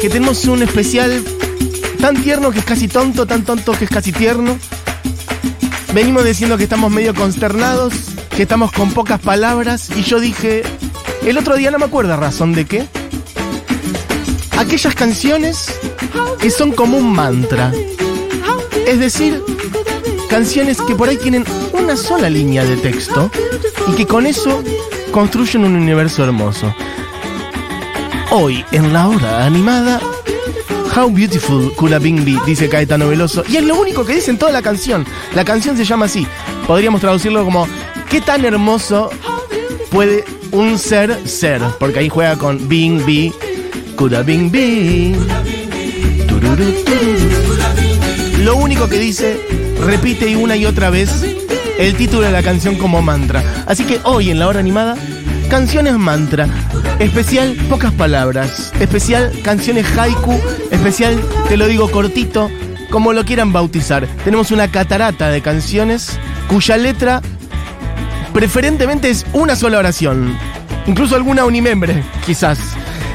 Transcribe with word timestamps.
Que 0.00 0.08
tenemos 0.08 0.44
un 0.46 0.62
especial 0.62 1.22
tan 2.00 2.20
tierno 2.22 2.50
que 2.50 2.58
es 2.58 2.64
casi 2.64 2.88
tonto, 2.88 3.26
tan 3.26 3.44
tonto 3.44 3.72
que 3.72 3.84
es 3.84 3.90
casi 3.90 4.12
tierno. 4.12 4.58
Venimos 5.94 6.24
diciendo 6.24 6.56
que 6.56 6.64
estamos 6.64 6.90
medio 6.90 7.14
consternados, 7.14 7.92
que 8.30 8.42
estamos 8.42 8.72
con 8.72 8.92
pocas 8.92 9.20
palabras 9.20 9.90
y 9.94 10.02
yo 10.02 10.20
dije, 10.20 10.62
el 11.24 11.38
otro 11.38 11.56
día 11.56 11.70
no 11.70 11.78
me 11.78 11.84
acuerdo 11.84 12.16
razón 12.16 12.54
de 12.54 12.64
qué, 12.64 12.86
aquellas 14.56 14.94
canciones 14.94 15.78
que 16.40 16.50
son 16.50 16.72
como 16.72 16.96
un 16.96 17.12
mantra. 17.12 17.72
Es 18.86 18.98
decir, 18.98 19.42
canciones 20.28 20.80
que 20.80 20.94
por 20.94 21.08
ahí 21.08 21.16
tienen 21.18 21.44
una 21.72 21.96
sola 21.96 22.28
línea 22.28 22.64
de 22.64 22.76
texto 22.76 23.30
y 23.88 23.92
que 23.92 24.06
con 24.06 24.26
eso 24.26 24.62
construyen 25.12 25.64
un 25.64 25.76
universo 25.76 26.24
hermoso. 26.24 26.74
Hoy, 28.34 28.64
en 28.72 28.94
la 28.94 29.08
hora 29.08 29.44
animada, 29.44 30.00
How 30.96 31.10
Beautiful 31.10 31.70
Kula 31.74 31.98
Bingbi, 31.98 32.38
dice 32.46 32.66
Caetano 32.66 33.08
Veloso. 33.08 33.44
Y 33.46 33.58
es 33.58 33.62
lo 33.62 33.78
único 33.78 34.06
que 34.06 34.14
dice 34.14 34.30
en 34.30 34.38
toda 34.38 34.50
la 34.50 34.62
canción. 34.62 35.04
La 35.34 35.44
canción 35.44 35.76
se 35.76 35.84
llama 35.84 36.06
así. 36.06 36.26
Podríamos 36.66 37.02
traducirlo 37.02 37.44
como 37.44 37.68
¿Qué 38.08 38.22
tan 38.22 38.46
hermoso 38.46 39.10
puede 39.90 40.24
un 40.50 40.78
ser 40.78 41.28
ser? 41.28 41.60
Porque 41.78 41.98
ahí 41.98 42.08
juega 42.08 42.38
con 42.38 42.70
Bing 42.70 43.04
Bi, 43.04 43.34
Kula 43.96 44.22
Bing 44.22 44.50
Bi. 44.50 45.14
Tururu, 46.26 46.72
tururu. 46.86 48.44
Lo 48.44 48.56
único 48.56 48.88
que 48.88 48.98
dice, 48.98 49.38
repite 49.78 50.36
una 50.36 50.56
y 50.56 50.64
otra 50.64 50.88
vez 50.88 51.10
el 51.78 51.94
título 51.96 52.22
de 52.22 52.32
la 52.32 52.42
canción 52.42 52.76
como 52.76 53.02
mantra. 53.02 53.64
Así 53.66 53.84
que 53.84 54.00
hoy 54.04 54.30
en 54.30 54.38
la 54.38 54.48
hora 54.48 54.60
animada, 54.60 54.96
canciones 55.50 55.98
mantra. 55.98 56.48
Especial 56.98 57.56
pocas 57.68 57.92
palabras. 57.92 58.72
Especial 58.80 59.32
canciones 59.42 59.86
haiku. 59.98 60.38
Especial, 60.70 61.18
te 61.48 61.56
lo 61.56 61.66
digo 61.66 61.90
cortito, 61.90 62.50
como 62.90 63.12
lo 63.12 63.24
quieran 63.24 63.52
bautizar. 63.52 64.06
Tenemos 64.24 64.50
una 64.50 64.68
catarata 64.70 65.30
de 65.30 65.40
canciones 65.40 66.18
cuya 66.48 66.76
letra 66.76 67.20
preferentemente 68.32 69.10
es 69.10 69.26
una 69.32 69.56
sola 69.56 69.78
oración. 69.78 70.36
Incluso 70.86 71.16
alguna 71.16 71.44
unimembre, 71.44 72.02
quizás. 72.24 72.58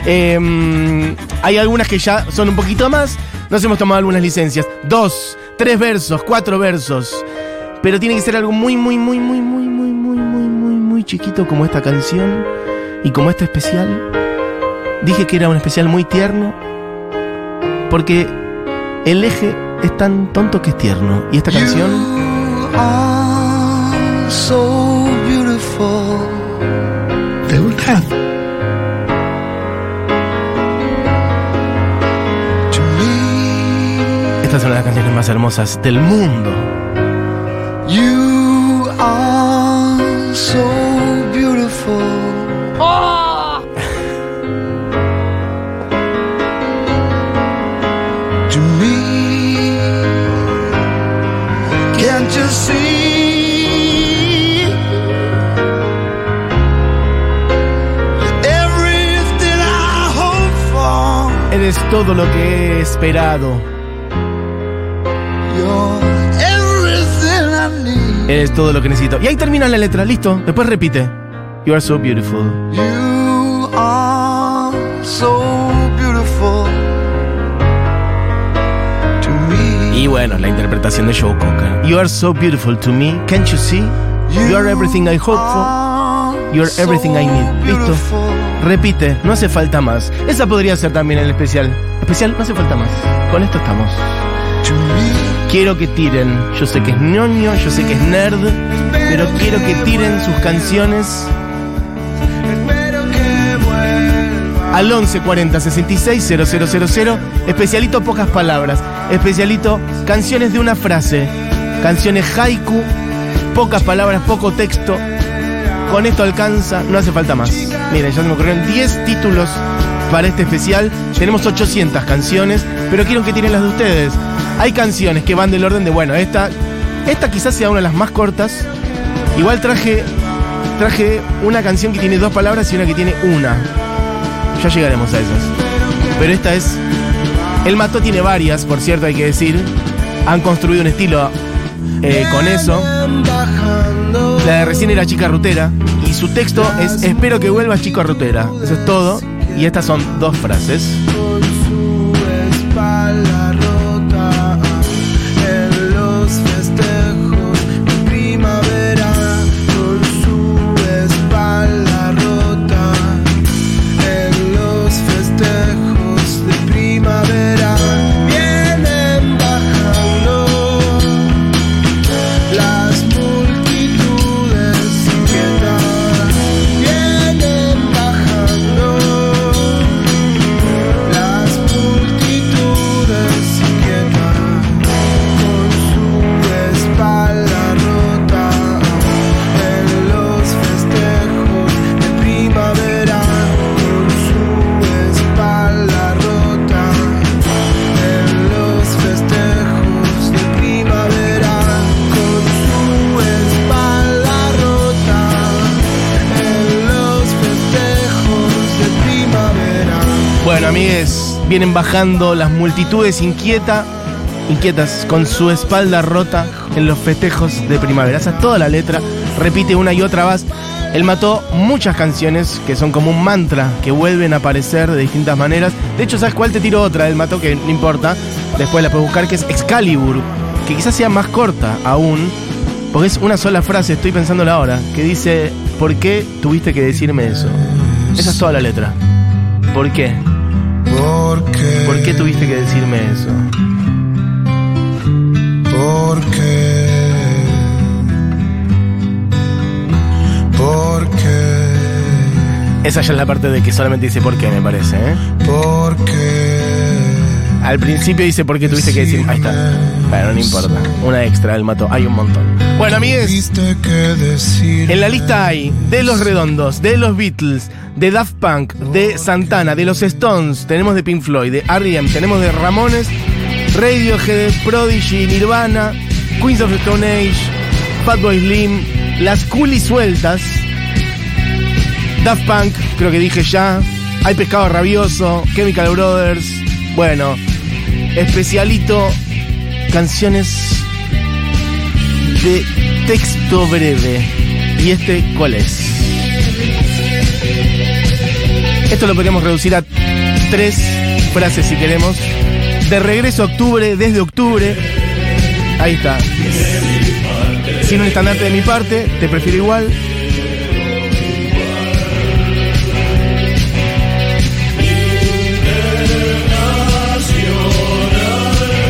Eh, 0.05 1.15
hay 1.41 1.57
algunas 1.57 1.87
que 1.87 1.99
ya 1.99 2.25
son 2.31 2.49
un 2.49 2.55
poquito 2.55 2.89
más. 2.89 3.17
Nos 3.49 3.63
hemos 3.63 3.77
tomado 3.77 3.99
algunas 3.99 4.21
licencias. 4.21 4.67
Dos, 4.83 5.37
tres 5.57 5.79
versos, 5.79 6.23
cuatro 6.23 6.59
versos. 6.59 7.23
Pero 7.81 7.99
tiene 7.99 8.15
que 8.15 8.21
ser 8.21 8.35
algo 8.35 8.51
muy, 8.51 8.75
muy, 8.75 8.97
muy, 8.97 9.19
muy, 9.19 9.39
muy, 9.39 9.67
muy, 9.67 9.91
muy, 9.91 10.17
muy, 10.17 10.75
muy 10.75 11.03
chiquito 11.03 11.47
como 11.47 11.63
esta 11.63 11.81
canción 11.81 12.43
y 13.03 13.11
como 13.11 13.29
este 13.29 13.45
especial. 13.45 14.11
Dije 15.03 15.27
que 15.27 15.35
era 15.35 15.49
un 15.49 15.55
especial 15.55 15.87
muy 15.87 16.03
tierno 16.03 16.53
porque 17.89 18.27
el 19.05 19.23
eje 19.23 19.55
es 19.83 19.95
tan 19.97 20.33
tonto 20.33 20.61
que 20.61 20.71
es 20.71 20.77
tierno. 20.77 21.23
Y 21.31 21.37
esta 21.37 21.51
canción 21.51 21.91
so. 24.29 24.87
¿Te 27.47 27.59
gusta? 27.59 28.01
To 32.71 32.81
me, 32.97 34.43
esta 34.43 34.57
es 34.57 34.63
una 34.63 34.69
de 34.69 34.75
las 34.75 34.83
canciones 34.83 35.13
más 35.13 35.29
hermosas 35.29 35.79
del 35.81 35.99
mundo. 35.99 36.66
Eres 61.57 61.75
todo 61.89 62.13
lo 62.13 62.23
que 62.33 62.77
he 62.77 62.81
esperado. 62.81 63.59
Eres 68.27 68.53
todo 68.53 68.71
lo 68.71 68.79
que 68.79 68.89
necesito. 68.89 69.19
Y 69.19 69.25
ahí 69.25 69.35
termina 69.35 69.67
la 69.67 69.79
letra, 69.79 70.05
listo. 70.05 70.39
Después 70.45 70.69
repite. 70.69 71.09
You 71.65 71.73
are 71.73 71.81
so 71.81 71.97
beautiful. 71.97 72.43
You 72.73 73.71
are 73.75 74.71
so 75.03 75.41
beautiful 75.97 76.65
to 79.23 79.31
me. 79.49 79.97
Y 79.97 80.05
bueno, 80.05 80.37
la 80.37 80.49
interpretación 80.49 81.07
de 81.07 81.13
Joe 81.13 81.35
Cocker. 81.39 81.81
You 81.87 81.97
are 81.97 82.07
so 82.07 82.35
beautiful 82.35 82.77
to 82.77 82.91
me. 82.91 83.19
Can't 83.25 83.47
you 83.47 83.57
see? 83.57 83.83
You 84.29 84.55
are 84.55 84.69
everything 84.69 85.07
I 85.07 85.17
hope 85.17 85.39
for. 85.39 85.86
You 86.53 86.63
are 86.63 86.71
everything 86.77 87.11
I 87.11 87.25
need. 87.25 87.65
Listo. 87.65 87.95
Repite, 88.63 89.17
no 89.23 89.33
hace 89.33 89.49
falta 89.49 89.81
más. 89.81 90.11
Esa 90.27 90.47
podría 90.47 90.75
ser 90.75 90.91
también 90.91 91.19
el 91.19 91.29
especial. 91.29 91.71
Especial, 92.01 92.33
no 92.37 92.43
hace 92.43 92.53
falta 92.53 92.75
más. 92.75 92.89
Con 93.31 93.43
esto 93.43 93.57
estamos. 93.57 93.91
Quiero 95.51 95.77
que 95.77 95.87
tiren. 95.87 96.53
Yo 96.59 96.65
sé 96.65 96.81
que 96.81 96.91
es 96.91 96.99
ñoño, 96.99 97.55
yo 97.55 97.69
sé 97.69 97.85
que 97.85 97.93
es 97.93 98.01
nerd. 98.01 98.39
Pero 98.91 99.27
quiero 99.37 99.59
que 99.59 99.73
tiren 99.85 100.23
sus 100.23 100.35
canciones 100.35 101.27
al 104.73 104.85
1140 104.85 105.59
66 105.59 106.23
000. 106.23 107.17
Especialito 107.47 108.01
pocas 108.01 108.27
palabras. 108.29 108.79
Especialito 109.11 109.79
canciones 110.05 110.53
de 110.53 110.59
una 110.59 110.75
frase. 110.75 111.27
Canciones 111.81 112.37
haiku. 112.37 112.83
Pocas 113.55 113.81
palabras, 113.83 114.21
poco 114.27 114.51
texto. 114.51 114.95
Con 115.91 116.05
esto 116.05 116.23
alcanza, 116.23 116.83
no 116.83 116.97
hace 116.97 117.11
falta 117.11 117.35
más. 117.35 117.51
Miren, 117.91 118.11
ya 118.11 118.21
se 118.21 118.27
me 118.27 118.33
ocurrieron 118.33 118.67
10 118.67 119.05
títulos 119.05 119.49
para 120.11 120.27
este 120.27 120.43
especial. 120.43 120.91
Tenemos 121.17 121.45
800 121.45 122.03
canciones, 122.03 122.65
pero 122.91 123.05
quiero 123.05 123.23
que 123.23 123.33
tiren 123.33 123.51
las 123.51 123.61
de 123.61 123.67
ustedes. 123.69 124.13
Hay 124.59 124.71
canciones 124.73 125.23
que 125.23 125.35
van 125.35 125.51
del 125.51 125.63
orden 125.63 125.85
de, 125.85 125.89
bueno, 125.89 126.13
esta, 126.15 126.49
esta 127.07 127.31
quizás 127.31 127.55
sea 127.55 127.69
una 127.69 127.77
de 127.77 127.83
las 127.83 127.93
más 127.93 128.11
cortas. 128.11 128.65
Igual 129.37 129.61
traje, 129.61 130.03
traje 130.79 131.21
una 131.43 131.63
canción 131.63 131.93
que 131.93 131.99
tiene 131.99 132.17
dos 132.17 132.33
palabras 132.33 132.71
y 132.73 132.75
una 132.75 132.85
que 132.85 132.93
tiene 132.93 133.13
una. 133.23 133.55
Ya 134.61 134.69
llegaremos 134.69 135.13
a 135.13 135.19
esas. 135.19 135.43
Pero 136.19 136.33
esta 136.33 136.53
es. 136.53 136.77
El 137.65 137.75
Mató 137.75 138.01
tiene 138.01 138.21
varias, 138.21 138.65
por 138.65 138.79
cierto, 138.79 139.05
hay 139.05 139.15
que 139.15 139.25
decir. 139.25 139.59
Han 140.25 140.41
construido 140.41 140.81
un 140.81 140.87
estilo 140.87 141.29
eh, 142.01 142.25
con 142.31 142.47
eso. 142.47 142.81
La 144.47 144.59
de 144.59 144.65
recién 144.65 144.89
era 144.89 145.05
Chica 145.05 145.27
Rutera. 145.27 145.73
Y 146.09 146.13
su 146.13 146.29
texto 146.29 146.63
es 146.79 147.03
Espero 147.03 147.37
que 147.37 147.49
vuelvas 147.49 147.81
Chico 147.81 148.01
Rutera. 148.01 148.49
Eso 148.63 148.75
es 148.75 148.85
todo. 148.85 149.19
Y 149.57 149.65
estas 149.65 149.83
son 149.83 150.01
dos 150.21 150.37
frases. 150.37 150.89
Vienen 211.49 211.73
bajando 211.73 212.35
las 212.35 212.51
multitudes 212.51 213.21
inquieta, 213.21 213.85
inquietas 214.49 215.05
con 215.07 215.25
su 215.25 215.49
espalda 215.49 216.01
rota 216.01 216.45
en 216.75 216.85
los 216.87 216.97
festejos 216.97 217.67
de 217.67 217.79
primavera. 217.79 218.17
Esa 218.17 218.31
es 218.31 218.39
toda 218.39 218.57
la 218.57 218.69
letra. 218.69 219.01
Repite 219.39 219.75
una 219.75 219.93
y 219.93 220.01
otra 220.01 220.25
vez. 220.25 220.45
Él 220.93 221.03
mató 221.03 221.43
muchas 221.53 221.95
canciones 221.95 222.61
que 222.65 222.75
son 222.75 222.91
como 222.91 223.11
un 223.11 223.23
mantra, 223.23 223.69
que 223.83 223.91
vuelven 223.91 224.33
a 224.33 224.37
aparecer 224.37 224.89
de 224.89 225.01
distintas 225.01 225.37
maneras. 225.37 225.73
De 225.97 226.03
hecho, 226.03 226.17
¿sabes 226.17 226.33
cuál 226.33 226.51
te 226.51 226.59
tiro 226.59 226.81
otra? 226.81 227.07
Él 227.07 227.15
mató 227.15 227.39
que 227.39 227.55
no 227.55 227.69
importa. 227.69 228.15
Después 228.57 228.83
la 228.83 228.89
puedes 228.89 229.05
buscar, 229.05 229.27
que 229.27 229.35
es 229.35 229.43
Excalibur, 229.43 230.15
que 230.67 230.75
quizás 230.75 230.95
sea 230.95 231.09
más 231.09 231.27
corta 231.27 231.77
aún, 231.83 232.29
porque 232.91 233.07
es 233.07 233.17
una 233.17 233.37
sola 233.37 233.61
frase, 233.61 233.93
estoy 233.93 234.11
pensándola 234.11 234.53
ahora, 234.53 234.79
que 234.95 235.03
dice, 235.03 235.51
¿por 235.77 235.95
qué 235.95 236.25
tuviste 236.41 236.73
que 236.73 236.81
decirme 236.81 237.27
eso? 237.27 237.47
Esa 238.17 238.31
es 238.31 238.37
toda 238.37 238.53
la 238.53 238.61
letra. 238.61 238.93
¿Por 239.73 239.91
qué? 239.91 240.15
¿Por 241.27 242.01
qué 242.03 242.13
tuviste 242.13 242.47
que 242.47 242.55
decirme 242.55 242.97
eso? 243.11 243.29
porque, 245.77 246.87
porque, 250.57 251.73
Esa 252.85 253.01
ya 253.01 253.11
es 253.11 253.17
la 253.17 253.25
parte 253.25 253.49
de 253.49 253.61
que 253.61 253.73
solamente 253.73 254.05
dice 254.05 254.21
por 254.21 254.37
qué, 254.37 254.49
me 254.49 254.61
parece, 254.61 254.95
¿eh? 254.95 255.15
porque. 255.45 256.47
Al 257.61 257.77
principio 257.79 258.23
dice 258.23 258.45
por 258.45 258.57
qué 258.59 258.69
tuviste 258.69 258.93
que 258.93 259.01
decir. 259.01 259.25
Ahí 259.27 259.37
está. 259.37 259.51
Bueno, 260.09 260.31
no 260.31 260.39
importa. 260.39 260.81
Una 261.03 261.25
extra, 261.25 261.57
él 261.57 261.65
mató. 261.65 261.89
Hay 261.91 262.05
un 262.05 262.13
montón. 262.13 262.56
Bueno, 262.77 262.97
amigues, 262.97 263.51
en 264.61 264.99
la 265.01 265.09
lista 265.09 265.47
hay 265.47 265.73
de 265.89 266.03
los 266.03 266.19
redondos, 266.19 266.79
de 266.79 266.95
los 266.95 267.17
Beatles, 267.17 267.71
de 267.95 268.11
Daft 268.11 268.35
Punk, 268.35 268.73
de 268.73 269.17
Santana, 269.17 269.73
de 269.75 269.83
los 269.83 270.03
Stones, 270.03 270.67
tenemos 270.67 270.93
de 270.93 271.01
Pink 271.01 271.23
Floyd, 271.23 271.51
de 271.51 271.63
R.E.M., 271.67 272.07
tenemos 272.09 272.39
de 272.39 272.51
Ramones, 272.51 273.07
Radiohead, 273.75 274.51
Prodigy, 274.63 275.25
Nirvana, 275.25 275.91
Queens 276.39 276.61
of 276.61 276.69
the 276.69 276.77
Stone 276.77 277.03
Age, 277.03 277.33
Fatboy 278.05 278.39
Slim, 278.39 278.83
las 279.21 279.43
Coolies 279.45 279.83
sueltas, 279.83 280.41
Daft 282.23 282.45
Punk, 282.45 282.75
creo 282.99 283.09
que 283.09 283.19
dije 283.19 283.41
ya, 283.41 283.81
hay 284.23 284.35
Pescado 284.35 284.69
Rabioso, 284.69 285.43
Chemical 285.55 285.89
Brothers, 285.89 286.45
bueno, 286.95 287.35
especialito, 288.15 289.09
canciones 289.91 290.76
texto 293.05 293.67
breve. 293.67 294.25
¿Y 294.79 294.91
este 294.91 295.23
cuál 295.37 295.53
es? 295.53 295.79
Esto 298.91 299.07
lo 299.07 299.15
podríamos 299.15 299.43
reducir 299.43 299.75
a 299.75 299.83
tres 300.49 300.81
frases 301.33 301.65
si 301.65 301.75
queremos. 301.75 302.15
De 302.89 302.99
regreso 302.99 303.43
a 303.43 303.45
octubre, 303.47 303.95
desde 303.95 304.21
octubre. 304.21 304.75
Ahí 305.79 305.95
está. 305.95 306.17
Sin 307.83 308.01
un 308.01 308.07
estandarte 308.07 308.45
de 308.45 308.49
mi 308.49 308.61
parte, 308.61 309.07
te 309.19 309.27
prefiero 309.27 309.57
igual. 309.57 309.89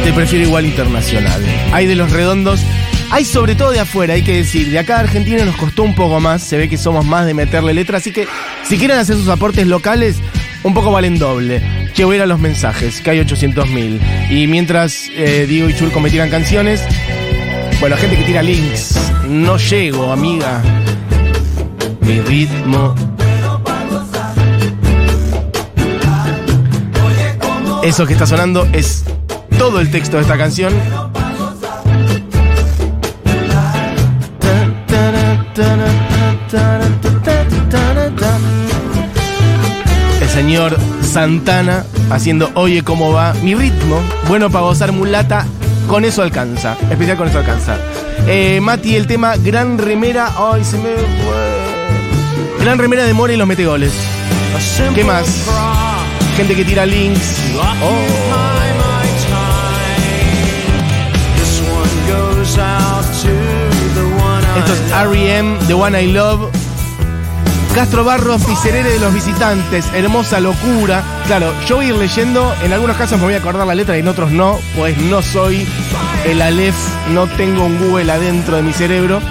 Te 0.03 0.13
prefiero 0.13 0.45
igual 0.45 0.65
internacional. 0.65 1.41
Hay 1.73 1.85
de 1.85 1.95
los 1.95 2.11
redondos. 2.11 2.61
Hay 3.09 3.23
sobre 3.23 3.55
todo 3.55 3.71
de 3.71 3.79
afuera, 3.79 4.13
hay 4.13 4.21
que 4.21 4.35
decir. 4.35 4.69
De 4.69 4.79
acá 4.79 4.97
a 4.97 4.99
Argentina 5.01 5.43
nos 5.45 5.55
costó 5.55 5.83
un 5.83 5.95
poco 5.95 6.19
más. 6.19 6.43
Se 6.43 6.57
ve 6.57 6.67
que 6.67 6.77
somos 6.77 7.05
más 7.05 7.25
de 7.25 7.33
meterle 7.33 7.73
letra. 7.73 7.97
Así 7.97 8.11
que 8.11 8.27
si 8.63 8.77
quieren 8.77 8.97
hacer 8.97 9.15
sus 9.15 9.29
aportes 9.29 9.65
locales, 9.65 10.17
un 10.63 10.73
poco 10.73 10.91
valen 10.91 11.17
doble. 11.17 11.61
Que 11.95 12.03
voy 12.03 12.17
los 12.17 12.39
mensajes, 12.39 13.01
que 13.01 13.11
hay 13.11 13.19
800.000. 13.19 14.31
Y 14.31 14.47
mientras 14.47 15.09
eh, 15.15 15.45
Diego 15.47 15.69
y 15.69 15.75
Churco 15.75 15.99
me 15.99 16.09
tiran 16.09 16.29
canciones, 16.29 16.83
bueno, 17.79 17.95
gente 17.97 18.17
que 18.17 18.23
tira 18.23 18.41
links. 18.41 18.99
No 19.27 19.57
llego, 19.57 20.11
amiga. 20.11 20.61
Mi 22.01 22.19
ritmo. 22.21 22.93
Eso 27.83 28.05
que 28.05 28.13
está 28.13 28.25
sonando 28.25 28.67
es 28.73 29.05
todo 29.57 29.79
el 29.79 29.89
texto 29.89 30.17
de 30.17 30.23
esta 30.23 30.37
canción. 30.37 30.73
El 40.21 40.29
señor 40.29 40.77
Santana 41.01 41.83
haciendo 42.11 42.51
Oye 42.53 42.83
cómo 42.83 43.11
va 43.11 43.33
mi 43.41 43.55
ritmo. 43.55 43.99
Bueno 44.27 44.51
para 44.51 44.65
gozar 44.65 44.91
mulata, 44.91 45.47
con 45.87 46.05
eso 46.05 46.21
alcanza. 46.21 46.77
Especial 46.91 47.17
con 47.17 47.27
eso 47.27 47.39
alcanza. 47.39 47.77
Eh, 48.27 48.59
Mati, 48.61 48.95
el 48.95 49.07
tema 49.07 49.35
Gran 49.37 49.79
Remera. 49.79 50.31
Ay, 50.37 50.63
se 50.63 50.77
me 50.77 50.93
fue. 50.93 52.59
Gran 52.59 52.77
Remera 52.77 53.05
de 53.05 53.15
More 53.15 53.33
y 53.33 53.37
los 53.37 53.47
metegoles. 53.47 53.93
¿Qué 54.93 55.03
más? 55.03 55.25
Gente 56.35 56.55
que 56.55 56.65
tira 56.65 56.85
links. 56.85 57.35
Oh. 57.81 58.56
Esto 64.67 64.83
es 64.83 64.91
R.E.M. 64.91 65.59
The 65.67 65.73
One 65.73 66.03
I 66.03 66.11
Love. 66.11 66.51
Castro 67.73 68.03
Barros, 68.03 68.43
Picerere 68.43 68.89
de 68.89 68.99
los 68.99 69.13
visitantes, 69.13 69.85
hermosa 69.93 70.41
locura. 70.41 71.01
Claro, 71.25 71.53
yo 71.65 71.77
voy 71.77 71.85
a 71.85 71.89
ir 71.89 71.95
leyendo, 71.95 72.53
en 72.61 72.73
algunos 72.73 72.97
casos 72.97 73.17
me 73.17 73.23
voy 73.23 73.35
a 73.35 73.37
acordar 73.37 73.65
la 73.65 73.75
letra 73.75 73.95
y 73.95 74.01
en 74.01 74.09
otros 74.09 74.29
no, 74.29 74.59
pues 74.75 74.97
no 74.97 75.21
soy 75.21 75.65
el 76.25 76.41
Aleph, 76.41 76.75
no 77.13 77.27
tengo 77.27 77.63
un 77.63 77.79
Google 77.79 78.11
adentro 78.11 78.57
de 78.57 78.63
mi 78.63 78.73
cerebro. 78.73 79.21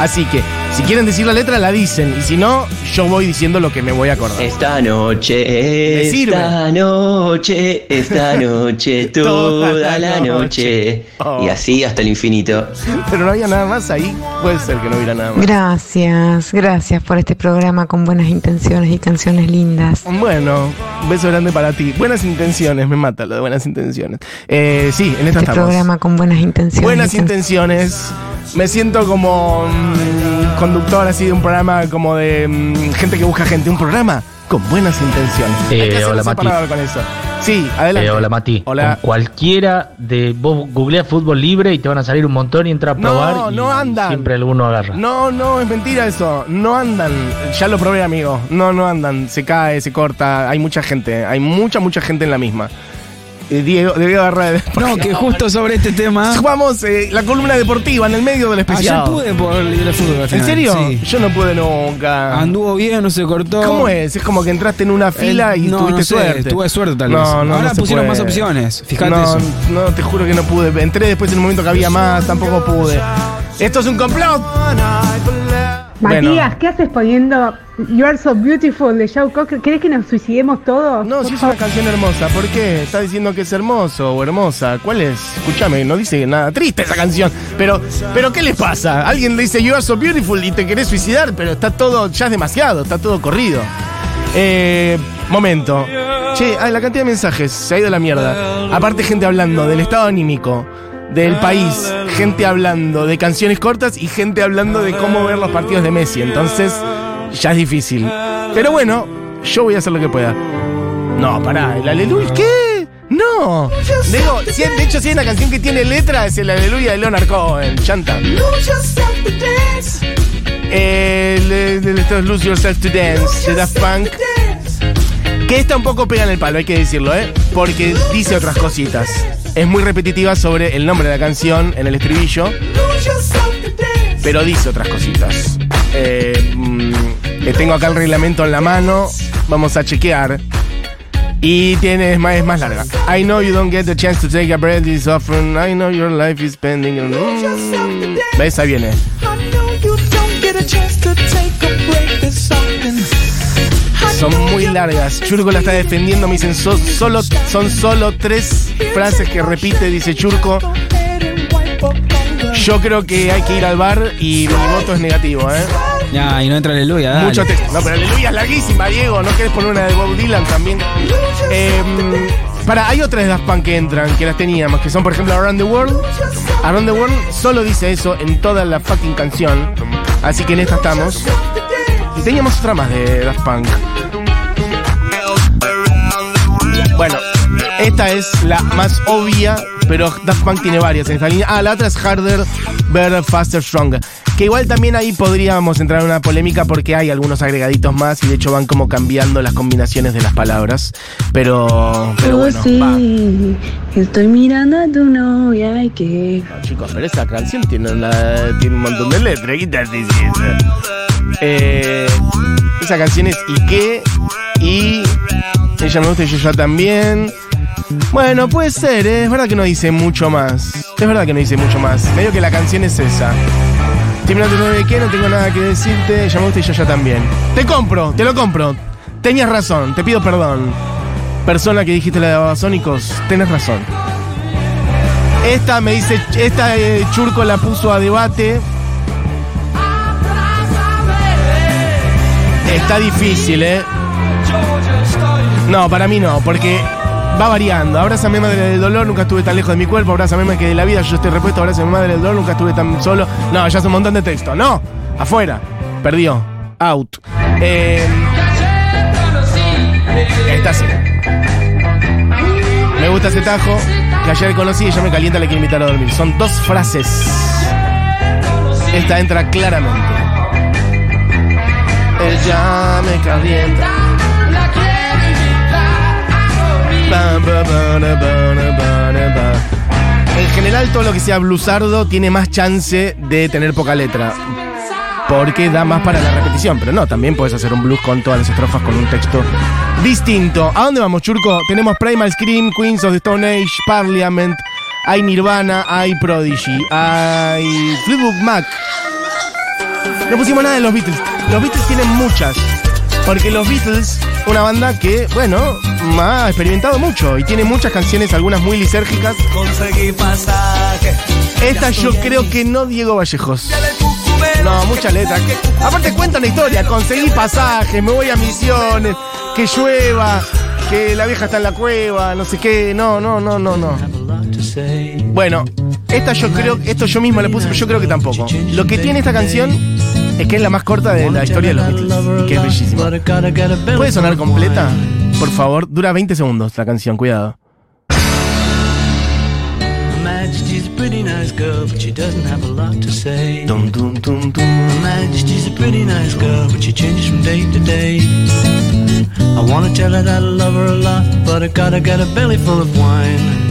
Así 0.00 0.24
que, 0.24 0.42
si 0.74 0.82
quieren 0.84 1.06
decir 1.06 1.26
la 1.26 1.32
letra, 1.32 1.58
la 1.58 1.72
dicen, 1.72 2.14
y 2.18 2.22
si 2.22 2.36
no, 2.36 2.66
yo 2.94 3.06
voy 3.06 3.26
diciendo 3.26 3.58
lo 3.60 3.72
que 3.72 3.82
me 3.82 3.90
voy 3.92 4.08
a 4.10 4.12
acordar. 4.14 4.40
Esta 4.40 4.80
noche, 4.80 6.08
esta 6.08 6.70
noche, 6.70 7.86
esta 7.88 8.36
noche, 8.40 9.06
Toda 9.08 9.70
toda 9.72 9.98
la 9.98 10.20
noche. 10.20 10.28
noche. 10.28 11.02
Oh. 11.18 11.42
Y 11.44 11.48
así 11.48 11.82
hasta 11.84 12.00
el 12.02 12.08
infinito. 12.08 12.68
Pero 13.10 13.24
no 13.24 13.30
había 13.32 13.48
nada 13.48 13.66
más 13.66 13.90
ahí, 13.90 14.16
puede 14.40 14.58
ser 14.60 14.76
que 14.78 14.88
no 14.88 14.96
hubiera 14.96 15.14
nada 15.14 15.32
más. 15.32 15.44
Gracias, 15.44 16.52
gracias 16.52 17.02
por 17.02 17.18
este 17.18 17.34
programa 17.34 17.86
con 17.86 18.04
buenas 18.04 18.28
intenciones 18.28 18.90
y 18.92 18.98
canciones 18.98 19.50
lindas. 19.50 20.04
Bueno, 20.04 20.72
un 21.02 21.08
beso 21.08 21.28
grande 21.28 21.50
para 21.52 21.72
ti. 21.72 21.92
Buenas 21.98 22.22
intenciones, 22.24 22.88
me 22.88 22.96
mata 22.96 23.26
lo 23.26 23.34
de 23.34 23.40
buenas 23.40 23.66
intenciones. 23.66 24.20
Eh, 24.46 24.90
sí, 24.94 25.06
en 25.20 25.26
esta 25.26 25.40
Este 25.40 25.50
estamos. 25.50 25.54
programa 25.64 25.98
con 25.98 26.16
buenas 26.16 26.38
intenciones. 26.38 26.82
Buenas 26.84 27.14
y 27.14 27.18
intenciones. 27.18 28.10
Me 28.54 28.66
siento 28.66 29.04
como 29.06 29.66
mm, 29.68 30.57
conductor 30.58 31.06
así 31.06 31.26
de 31.26 31.32
un 31.32 31.40
programa 31.40 31.86
como 31.88 32.16
de 32.16 32.46
mm, 32.48 32.92
gente 32.94 33.18
que 33.18 33.24
busca 33.24 33.44
gente. 33.44 33.70
Un 33.70 33.78
programa 33.78 34.22
con 34.48 34.66
buenas 34.70 35.00
intenciones. 35.00 35.56
Eh, 35.70 35.82
Hay 35.82 35.88
que 35.90 35.96
hacer 35.96 36.08
hola, 36.08 36.22
Mati. 36.24 36.46
con 36.68 36.78
eso. 36.80 37.00
Sí, 37.40 37.70
adelante. 37.78 38.08
Eh, 38.08 38.10
hola 38.10 38.28
Mati, 38.28 38.62
Hola. 38.66 38.94
con 38.96 39.02
cualquiera 39.02 39.90
de 39.96 40.34
vos 40.36 40.66
googleas 40.72 41.06
fútbol 41.06 41.40
libre 41.40 41.72
y 41.72 41.78
te 41.78 41.88
van 41.88 41.98
a 41.98 42.02
salir 42.02 42.26
un 42.26 42.32
montón 42.32 42.66
y 42.66 42.70
entra 42.72 42.92
a 42.92 42.94
No, 42.94 43.00
probar 43.00 43.52
y 43.52 43.56
no 43.56 43.70
andan. 43.70 44.08
siempre 44.08 44.34
alguno 44.34 44.64
agarra. 44.66 44.94
No, 44.96 45.30
no, 45.30 45.60
es 45.60 45.68
mentira 45.68 46.06
eso. 46.06 46.44
No 46.48 46.74
andan. 46.76 47.12
Ya 47.58 47.68
lo 47.68 47.78
probé, 47.78 48.02
amigo. 48.02 48.40
No, 48.50 48.72
no 48.72 48.88
andan. 48.88 49.28
Se 49.28 49.44
cae, 49.44 49.80
se 49.80 49.92
corta. 49.92 50.50
Hay 50.50 50.58
mucha 50.58 50.82
gente. 50.82 51.24
Hay 51.24 51.38
mucha, 51.38 51.78
mucha 51.78 52.00
gente 52.00 52.24
en 52.24 52.30
la 52.32 52.38
misma. 52.38 52.68
Eh, 53.50 53.62
Diego, 53.62 53.94
Diego 53.94 54.20
agarrar 54.20 54.52
de 54.54 54.62
No, 54.78 54.96
que 54.98 55.14
justo 55.14 55.48
sobre 55.48 55.76
este 55.76 55.92
tema. 55.92 56.36
Jugamos 56.36 56.82
eh, 56.84 57.08
la 57.10 57.22
columna 57.22 57.56
deportiva 57.56 58.06
en 58.06 58.14
el 58.14 58.22
medio 58.22 58.50
del 58.50 58.58
especial. 58.58 59.00
Ayer 59.02 59.10
pude 59.10 59.34
por 59.34 59.54
el 59.56 59.70
libre 59.70 59.92
fútbol 59.94 60.22
al 60.22 60.34
¿En 60.34 60.44
serio? 60.44 60.74
Sí. 60.88 61.00
Yo 61.04 61.18
no 61.18 61.30
pude 61.30 61.54
nunca. 61.54 62.38
Anduvo 62.38 62.74
bien, 62.74 63.02
no 63.02 63.08
se 63.08 63.22
cortó. 63.24 63.62
¿Cómo 63.62 63.88
es? 63.88 64.14
Es 64.16 64.22
como 64.22 64.44
que 64.44 64.50
entraste 64.50 64.82
en 64.82 64.90
una 64.90 65.10
fila 65.12 65.54
El- 65.54 65.64
y 65.64 65.68
no, 65.68 65.78
tuviste 65.78 65.98
no 66.00 66.04
sé, 66.04 66.14
suerte. 66.14 66.50
Tuve 66.50 66.68
suerte 66.68 66.96
tal 66.96 67.08
vez. 67.08 67.18
no, 67.18 67.24
Ahora 67.26 67.44
no 67.62 67.74
pusieron 67.74 68.04
puede. 68.06 68.08
más 68.08 68.20
opciones. 68.20 68.84
Fíjate 68.86 69.10
no, 69.10 69.22
eso. 69.22 69.38
no, 69.70 69.80
te 69.94 70.02
juro 70.02 70.26
que 70.26 70.34
no 70.34 70.42
pude. 70.42 70.82
Entré 70.82 71.06
después 71.08 71.30
en 71.32 71.38
un 71.38 71.42
momento 71.44 71.62
que 71.62 71.70
había 71.70 71.88
más, 71.88 72.26
tampoco 72.26 72.62
pude. 72.64 73.00
Esto 73.58 73.80
es 73.80 73.86
un 73.86 73.96
complot. 73.96 74.42
Bueno. 76.00 76.30
Matías, 76.30 76.56
¿qué 76.56 76.68
haces 76.68 76.88
poniendo 76.88 77.54
You 77.88 78.06
Are 78.06 78.16
So 78.16 78.34
Beautiful 78.34 78.96
de 78.98 79.08
Joe 79.08 79.32
Cocker? 79.32 79.60
¿Querés 79.60 79.80
que 79.80 79.88
nos 79.88 80.06
suicidemos 80.06 80.64
todos? 80.64 81.04
No, 81.04 81.24
si 81.24 81.34
es 81.34 81.42
una 81.42 81.56
canción 81.56 81.86
hermosa. 81.86 82.28
¿Por 82.28 82.46
qué? 82.48 82.84
Está 82.84 83.00
diciendo 83.00 83.34
que 83.34 83.40
es 83.40 83.52
hermoso 83.52 84.14
o 84.14 84.22
hermosa. 84.22 84.78
¿Cuál 84.82 85.00
es? 85.00 85.18
Escúchame, 85.38 85.84
no 85.84 85.96
dice 85.96 86.24
nada 86.26 86.52
triste 86.52 86.82
esa 86.82 86.94
canción. 86.94 87.32
Pero, 87.56 87.80
pero 88.14 88.32
¿qué 88.32 88.42
les 88.42 88.56
pasa? 88.56 89.08
Alguien 89.08 89.36
le 89.36 89.42
dice 89.42 89.62
You 89.62 89.74
are 89.74 89.82
so 89.82 89.96
beautiful 89.96 90.42
y 90.44 90.52
te 90.52 90.66
querés 90.66 90.86
suicidar, 90.86 91.34
pero 91.34 91.52
está 91.52 91.70
todo, 91.72 92.08
ya 92.08 92.26
es 92.26 92.30
demasiado, 92.30 92.82
está 92.82 92.98
todo 92.98 93.20
corrido. 93.20 93.60
Eh, 94.34 94.98
momento. 95.30 95.84
Che, 96.34 96.56
ay, 96.60 96.70
la 96.70 96.80
cantidad 96.80 97.04
de 97.04 97.10
mensajes 97.10 97.50
se 97.50 97.74
ha 97.74 97.78
ido 97.78 97.88
a 97.88 97.90
la 97.90 97.98
mierda. 97.98 98.72
Aparte, 98.72 99.02
gente 99.02 99.26
hablando 99.26 99.66
del 99.66 99.80
estado 99.80 100.06
anímico, 100.06 100.64
del 101.14 101.36
país, 101.36 101.92
gente 102.16 102.44
hablando 102.46 103.06
de 103.06 103.18
canciones 103.18 103.58
cortas 103.58 103.96
y 103.96 104.08
gente 104.08 104.42
hablando 104.42 104.82
de 104.82 104.92
cómo 104.96 105.24
ver 105.24 105.38
los 105.38 105.50
partidos 105.50 105.82
de 105.82 105.90
Messi. 105.90 106.22
Entonces, 106.22 106.72
ya 107.40 107.50
es 107.52 107.56
difícil. 107.56 108.08
Pero 108.54 108.70
bueno, 108.72 109.06
yo 109.44 109.64
voy 109.64 109.74
a 109.74 109.78
hacer 109.78 109.92
lo 109.92 110.00
que 110.00 110.08
pueda. 110.08 110.32
No, 111.18 111.42
pará, 111.42 111.76
el 111.76 111.88
aleluya. 111.88 112.32
¿Qué? 112.34 112.86
No. 113.08 113.70
Digo, 114.12 114.42
de 114.42 114.82
hecho, 114.84 115.00
si 115.00 115.08
hay 115.08 115.14
una 115.14 115.24
canción 115.24 115.50
que 115.50 115.58
tiene 115.58 115.84
letra, 115.84 116.26
es 116.26 116.36
el 116.38 116.50
aleluya 116.50 116.92
de 116.92 116.98
Leonard 116.98 117.26
Cohen. 117.26 117.76
Chanta. 117.78 118.18
El, 120.70 121.50
el- 121.52 121.98
esto 121.98 122.18
es 122.18 122.24
Lose 122.24 122.44
Yourself 122.46 122.78
to 122.80 122.88
Dance 122.90 123.50
de 123.50 123.54
Daft 123.56 123.78
Punk. 123.78 124.08
Que 125.48 125.60
esta 125.60 125.76
un 125.76 125.82
poco 125.82 126.06
pega 126.06 126.24
en 126.24 126.30
el 126.30 126.38
palo, 126.38 126.58
hay 126.58 126.64
que 126.64 126.78
decirlo, 126.78 127.14
¿eh? 127.14 127.32
Porque 127.54 127.96
dice 128.12 128.36
otras 128.36 128.58
cositas. 128.58 129.08
Es 129.58 129.66
muy 129.66 129.82
repetitiva 129.82 130.36
sobre 130.36 130.76
el 130.76 130.86
nombre 130.86 131.08
de 131.08 131.18
la 131.18 131.18
canción 131.18 131.74
en 131.76 131.88
el 131.88 131.96
estribillo, 131.96 132.48
pero 134.22 134.44
dice 134.44 134.68
otras 134.68 134.86
cositas. 134.86 135.58
Eh, 135.92 136.52
mm, 136.54 136.92
tengo 137.56 137.74
acá 137.74 137.88
el 137.88 137.96
reglamento 137.96 138.44
en 138.44 138.52
la 138.52 138.60
mano, 138.60 139.08
vamos 139.48 139.76
a 139.76 139.82
chequear. 139.82 140.38
Y 141.40 141.74
tiene, 141.78 142.12
es 142.12 142.20
más, 142.20 142.36
es 142.36 142.44
más 142.44 142.60
larga. 142.60 142.84
I 143.12 143.24
know 143.24 143.42
you 143.42 143.52
don't 143.52 143.72
get 143.72 143.84
the 143.84 143.96
chance 143.96 144.20
to 144.20 144.28
take 144.28 144.54
a 144.54 144.56
breath 144.56 144.84
this 144.84 145.08
often. 145.08 145.56
I 145.56 145.74
know 145.74 145.90
your 145.90 146.12
life 146.12 146.40
is 146.40 146.56
pending. 146.56 146.94
Mm. 146.94 148.16
¿Ves? 148.38 148.60
Ahí 148.60 148.68
viene. 148.68 148.92
Son 154.18 154.36
muy 154.50 154.66
largas. 154.66 155.20
Churco 155.20 155.50
la 155.52 155.60
está 155.60 155.72
defendiendo. 155.72 156.26
Me 156.26 156.32
dicen, 156.34 156.54
"So- 156.54 156.76
solo, 156.76 157.22
son 157.22 157.70
solo 157.70 158.12
tres 158.16 158.72
frases 158.92 159.28
que 159.28 159.42
repite, 159.42 159.86
dice 159.90 160.14
Churco. 160.14 160.58
Yo 162.64 162.80
creo 162.80 163.04
que 163.06 163.30
hay 163.32 163.42
que 163.42 163.56
ir 163.58 163.64
al 163.64 163.76
bar 163.76 164.12
y 164.18 164.48
mi 164.48 164.74
voto 164.74 164.94
es 164.94 165.00
negativo, 165.00 165.48
¿eh? 165.50 165.64
Ya, 166.12 166.42
y 166.42 166.48
no 166.48 166.56
entra 166.56 166.72
aleluya, 166.72 167.10
dale. 167.12 167.26
Mucho 167.26 167.44
texto. 167.44 167.72
No, 167.72 167.80
pero 167.80 167.94
aleluya 167.94 168.28
es 168.28 168.34
larguísima, 168.34 168.86
Diego. 168.88 169.22
¿No 169.22 169.34
querés 169.36 169.52
poner 169.52 169.70
una 169.70 169.82
de 169.86 169.94
Bob 169.94 170.16
Dylan 170.16 170.44
también? 170.46 170.78
Eh, 171.50 171.82
para, 172.66 172.88
hay 172.88 173.00
otras 173.02 173.22
de 173.24 173.28
Daft 173.28 173.44
Punk 173.44 173.64
que 173.64 173.76
entran, 173.76 174.14
que 174.16 174.26
las 174.26 174.36
teníamos, 174.36 174.80
que 174.80 174.90
son, 174.90 175.02
por 175.02 175.12
ejemplo, 175.12 175.34
Around 175.34 175.58
the 175.58 175.64
World. 175.64 175.96
Around 176.64 176.86
the 176.86 176.92
World 176.92 177.14
solo 177.30 177.62
dice 177.62 177.92
eso 177.92 178.16
en 178.18 178.40
toda 178.40 178.64
la 178.64 178.80
fucking 178.80 179.14
canción. 179.14 179.70
Así 180.22 180.44
que 180.44 180.54
en 180.54 180.60
esta 180.60 180.76
estamos. 180.76 181.24
Y 182.18 182.22
teníamos 182.22 182.58
otra 182.58 182.74
más 182.74 182.88
de 182.90 183.24
Daft 183.24 183.40
Punk. 183.40 183.66
Bueno, 186.96 187.14
esta 187.78 188.10
es 188.10 188.42
la 188.44 188.60
más 188.60 189.00
obvia, 189.06 189.56
pero 189.86 190.12
Daft 190.24 190.42
Punk 190.42 190.62
tiene 190.62 190.78
varias 190.80 191.08
en 191.08 191.14
esta 191.14 191.28
línea. 191.28 191.46
Ah, 191.48 191.62
la 191.62 191.72
otra 191.72 191.86
es 191.86 191.96
Harder, 191.96 192.44
Better, 192.90 193.22
Faster, 193.22 193.62
Stronger. 193.62 194.00
Que 194.36 194.44
igual 194.44 194.66
también 194.68 194.94
ahí 194.94 195.12
podríamos 195.12 195.80
entrar 195.80 196.00
en 196.00 196.06
una 196.06 196.20
polémica 196.20 196.64
porque 196.64 196.94
hay 196.94 197.10
algunos 197.10 197.42
agregaditos 197.42 197.92
más 197.92 198.22
y 198.22 198.28
de 198.28 198.34
hecho 198.34 198.52
van 198.52 198.66
como 198.66 198.88
cambiando 198.88 199.42
las 199.42 199.52
combinaciones 199.52 200.12
de 200.14 200.20
las 200.20 200.32
palabras. 200.32 200.92
Pero, 201.32 202.14
pero 202.20 202.36
Oh, 202.36 202.38
bueno, 202.40 202.62
sí, 202.62 202.78
va. 202.80 204.00
estoy 204.00 204.28
mirando 204.28 204.78
a 204.78 204.86
tu 204.92 205.04
novia 205.04 205.82
y 205.84 205.90
que... 205.90 206.42
No, 206.48 206.62
chicos, 206.62 206.90
pero 206.94 207.06
esa 207.06 207.26
canción 207.26 207.62
tiene, 207.62 207.90
una- 207.92 208.56
tiene 208.60 208.76
un 208.76 208.82
montón 208.82 209.10
de 209.10 209.18
letras. 209.20 209.56
¿Qué 209.90 209.96
dice 209.98 210.12
eso? 210.26 211.07
Eh, 211.40 212.06
esa 212.82 212.98
canción 212.98 213.26
es 213.26 213.38
¿Y 213.48 213.66
qué? 213.66 214.02
Y 214.60 215.02
ella 215.84 216.00
me 216.00 216.08
gusta 216.08 216.24
y 216.24 216.26
yo 216.26 216.38
ya 216.38 216.52
también. 216.52 217.32
Bueno, 218.12 218.48
puede 218.48 218.70
ser, 218.70 219.06
¿eh? 219.06 219.24
es 219.24 219.30
verdad 219.30 219.48
que 219.48 219.56
no 219.56 219.62
dice 219.62 219.90
mucho 219.90 220.30
más. 220.30 220.74
Es 220.98 221.06
verdad 221.06 221.24
que 221.24 221.32
no 221.32 221.40
dice 221.40 221.56
mucho 221.56 221.78
más. 221.78 222.04
Medio 222.14 222.32
que 222.32 222.40
la 222.40 222.50
canción 222.50 222.84
es 222.84 222.98
esa. 222.98 223.32
Novia 224.28 224.80
y 224.80 224.84
qué, 224.84 225.00
no 225.00 225.06
tengo 225.06 225.28
nada 225.28 225.52
que 225.52 225.60
decirte. 225.60 226.26
Ella 226.26 226.40
me 226.40 226.46
gusta 226.46 226.60
y 226.60 226.62
yo 226.62 226.72
ya 226.72 226.84
también. 226.84 227.22
Te 227.54 227.64
compro, 227.64 228.12
te 228.14 228.24
lo 228.24 228.34
compro. 228.34 228.76
Tenías 229.22 229.48
razón, 229.48 229.94
te 229.94 230.04
pido 230.04 230.22
perdón. 230.22 230.70
Persona 231.46 231.84
que 231.84 231.92
dijiste 231.92 232.20
la 232.20 232.28
de 232.28 232.36
Babasónicos, 232.36 233.14
tenés 233.28 233.48
razón. 233.48 233.78
Esta 235.46 235.80
me 235.80 235.94
dice, 235.94 236.20
esta 236.36 236.76
eh, 236.76 237.06
Churco 237.12 237.42
la 237.42 237.56
puso 237.56 237.90
a 237.90 237.98
debate. 237.98 238.60
Está 242.74 242.98
difícil, 242.98 243.62
¿eh? 243.62 243.82
No, 245.68 245.88
para 245.88 246.08
mí 246.08 246.20
no, 246.20 246.40
porque 246.40 246.80
va 247.40 247.48
variando. 247.48 247.98
Abrázame 247.98 248.40
madre 248.40 248.56
del 248.70 248.80
dolor, 248.80 249.06
nunca 249.06 249.22
estuve 249.22 249.42
tan 249.42 249.56
lejos 249.56 249.70
de 249.70 249.76
mi 249.76 249.86
cuerpo. 249.86 250.12
Abrázame 250.12 250.44
más 250.44 250.56
que 250.56 250.68
de 250.68 250.74
la 250.74 250.84
vida, 250.84 251.02
yo 251.02 251.16
estoy 251.16 251.30
repuesto. 251.30 251.60
Abrázame 251.60 251.90
madre 251.90 252.08
del 252.08 252.22
dolor, 252.22 252.36
nunca 252.36 252.52
estuve 252.52 252.72
tan 252.72 253.02
solo. 253.02 253.26
No, 253.52 253.66
ya 253.68 253.78
es 253.78 253.84
un 253.84 253.92
montón 253.92 254.14
de 254.14 254.22
texto. 254.22 254.54
No, 254.54 254.80
afuera. 255.18 255.60
Perdió. 256.02 256.42
Out. 256.78 257.18
Eh, 257.60 258.06
esta 260.48 260.72
sí. 260.72 260.84
Me 263.00 263.08
gusta 263.08 263.28
ese 263.28 263.40
tajo 263.40 263.76
que 264.24 264.30
ayer 264.30 264.54
conocí 264.54 264.86
y 264.86 264.90
ya 264.90 265.02
me 265.02 265.10
calienta, 265.10 265.38
le 265.38 265.46
quiero 265.46 265.62
invitar 265.62 265.82
a 265.82 265.86
dormir. 265.86 266.10
Son 266.10 266.36
dos 266.38 266.52
frases. 266.62 267.06
Esta 268.92 269.18
entra 269.18 269.48
claramente. 269.50 270.27
Ella 272.28 273.02
me 273.02 273.20
calienta. 273.24 273.88
Ba, 277.10 277.38
na, 277.98 278.14
ba, 278.14 279.12
na, 279.12 279.28
ba. 279.34 279.52
En 280.38 280.48
general, 280.50 280.88
todo 280.92 281.04
lo 281.04 281.12
que 281.12 281.20
sea 281.20 281.38
blusardo 281.38 282.06
tiene 282.06 282.30
más 282.30 282.50
chance 282.50 283.16
de 283.18 283.48
tener 283.48 283.72
poca 283.72 283.94
letra. 283.94 284.34
Porque 285.26 285.70
da 285.70 285.84
más 285.84 286.02
para 286.02 286.20
la 286.20 286.30
repetición. 286.34 286.78
Pero 286.78 286.92
no, 286.92 287.06
también 287.06 287.34
puedes 287.34 287.54
hacer 287.54 287.72
un 287.72 287.82
blues 287.82 288.00
con 288.02 288.22
todas 288.22 288.40
las 288.40 288.48
estrofas 288.50 288.82
con 288.82 288.94
un 288.94 289.06
texto 289.06 289.42
distinto. 290.02 290.70
¿A 290.74 290.84
dónde 290.84 291.00
vamos, 291.00 291.22
Churco? 291.22 291.58
Tenemos 291.68 291.96
Primal 291.98 292.30
Scream, 292.32 292.70
Queens 292.76 293.04
of 293.04 293.12
the 293.12 293.16
Stone 293.18 293.46
Age, 293.46 293.72
Parliament, 293.86 294.56
hay 295.06 295.22
Nirvana, 295.22 295.84
hay 295.88 296.14
Prodigy, 296.20 296.78
hay 296.90 297.64
Fleetwood 298.04 298.42
Mac. 298.42 298.64
No 300.30 300.36
pusimos 300.36 300.62
nada 300.62 300.74
de 300.76 300.80
los 300.80 300.92
Beatles. 300.92 301.16
Los 301.50 301.62
Beatles 301.62 301.86
tienen 301.86 302.08
muchas. 302.08 302.56
Porque 303.26 303.50
los 303.50 303.68
Beatles, 303.68 304.18
una 304.46 304.62
banda 304.62 304.98
que, 304.98 305.26
bueno, 305.34 305.58
ha 306.18 306.46
experimentado 306.48 306.98
mucho 306.98 307.36
y 307.38 307.44
tiene 307.44 307.62
muchas 307.64 307.92
canciones, 307.92 308.32
algunas 308.32 308.60
muy 308.62 308.78
lisérgicas. 308.78 309.36
Esta 311.62 311.90
yo 311.90 312.10
creo 312.20 312.48
que 312.48 312.64
no 312.64 312.86
Diego 312.86 313.16
Vallejos. 313.16 313.70
No, 314.64 314.84
mucha 314.86 315.10
letra. 315.10 315.36
Que- 315.36 315.56
aparte 315.84 316.12
cuenta 316.14 316.38
una 316.38 316.46
historia. 316.46 316.84
Conseguí 316.86 317.28
pasajes, 317.30 318.02
me 318.02 318.12
voy 318.12 318.30
a 318.30 318.36
misiones, 318.36 319.14
que 319.54 319.66
llueva, 319.66 320.40
que 320.88 321.14
la 321.14 321.26
vieja 321.26 321.44
está 321.46 321.58
en 321.58 321.64
la 321.64 321.72
cueva, 321.72 322.34
no 322.34 322.44
sé 322.44 322.58
qué. 322.58 322.94
No, 322.94 323.20
no, 323.20 323.40
no, 323.40 323.58
no, 323.58 323.76
no. 323.76 323.96
Bueno, 325.32 325.64
esta 326.08 326.32
yo 326.32 326.48
creo, 326.50 326.78
esto 326.84 327.06
yo 327.06 327.20
mismo 327.20 327.40
le 327.42 327.48
puse, 327.48 327.66
pero 327.66 327.78
yo 327.78 327.86
creo 327.86 328.00
que 328.00 328.06
tampoco. 328.06 328.46
Lo 328.72 328.86
que 328.86 328.98
tiene 328.98 329.20
esta 329.20 329.32
canción 329.32 329.70
es 330.38 330.46
que 330.46 330.56
es 330.56 330.62
la 330.62 330.70
más 330.70 330.84
corta 330.84 331.14
de 331.14 331.30
la 331.30 331.44
historia 331.44 331.70
de 331.70 331.74
los 331.74 331.86
Beatles 331.86 332.46
que 332.46 332.54
es 332.54 332.62
bellísima. 332.62 333.10
¿Puede 333.96 334.12
sonar 334.12 334.36
completa? 334.36 334.90
Por 335.38 335.50
favor, 335.50 335.88
dura 335.88 336.12
20 336.12 336.34
segundos 336.34 336.76
la 336.76 336.86
canción, 336.86 337.16
cuidado. 337.16 337.56
I 349.58 349.60
wanna 349.60 349.92
tell 349.92 350.14
her 350.14 350.22
that 350.22 350.42
I 350.42 350.46
love 350.46 350.74
her 350.74 350.86
a 350.86 350.92
lot, 350.92 351.24
but 351.44 351.62
I 351.64 351.68
gotta 351.68 352.00
get 352.00 352.20
a 352.20 352.26
belly 352.34 352.56
full 352.56 352.80
of 352.80 352.96
wine. 352.96 353.67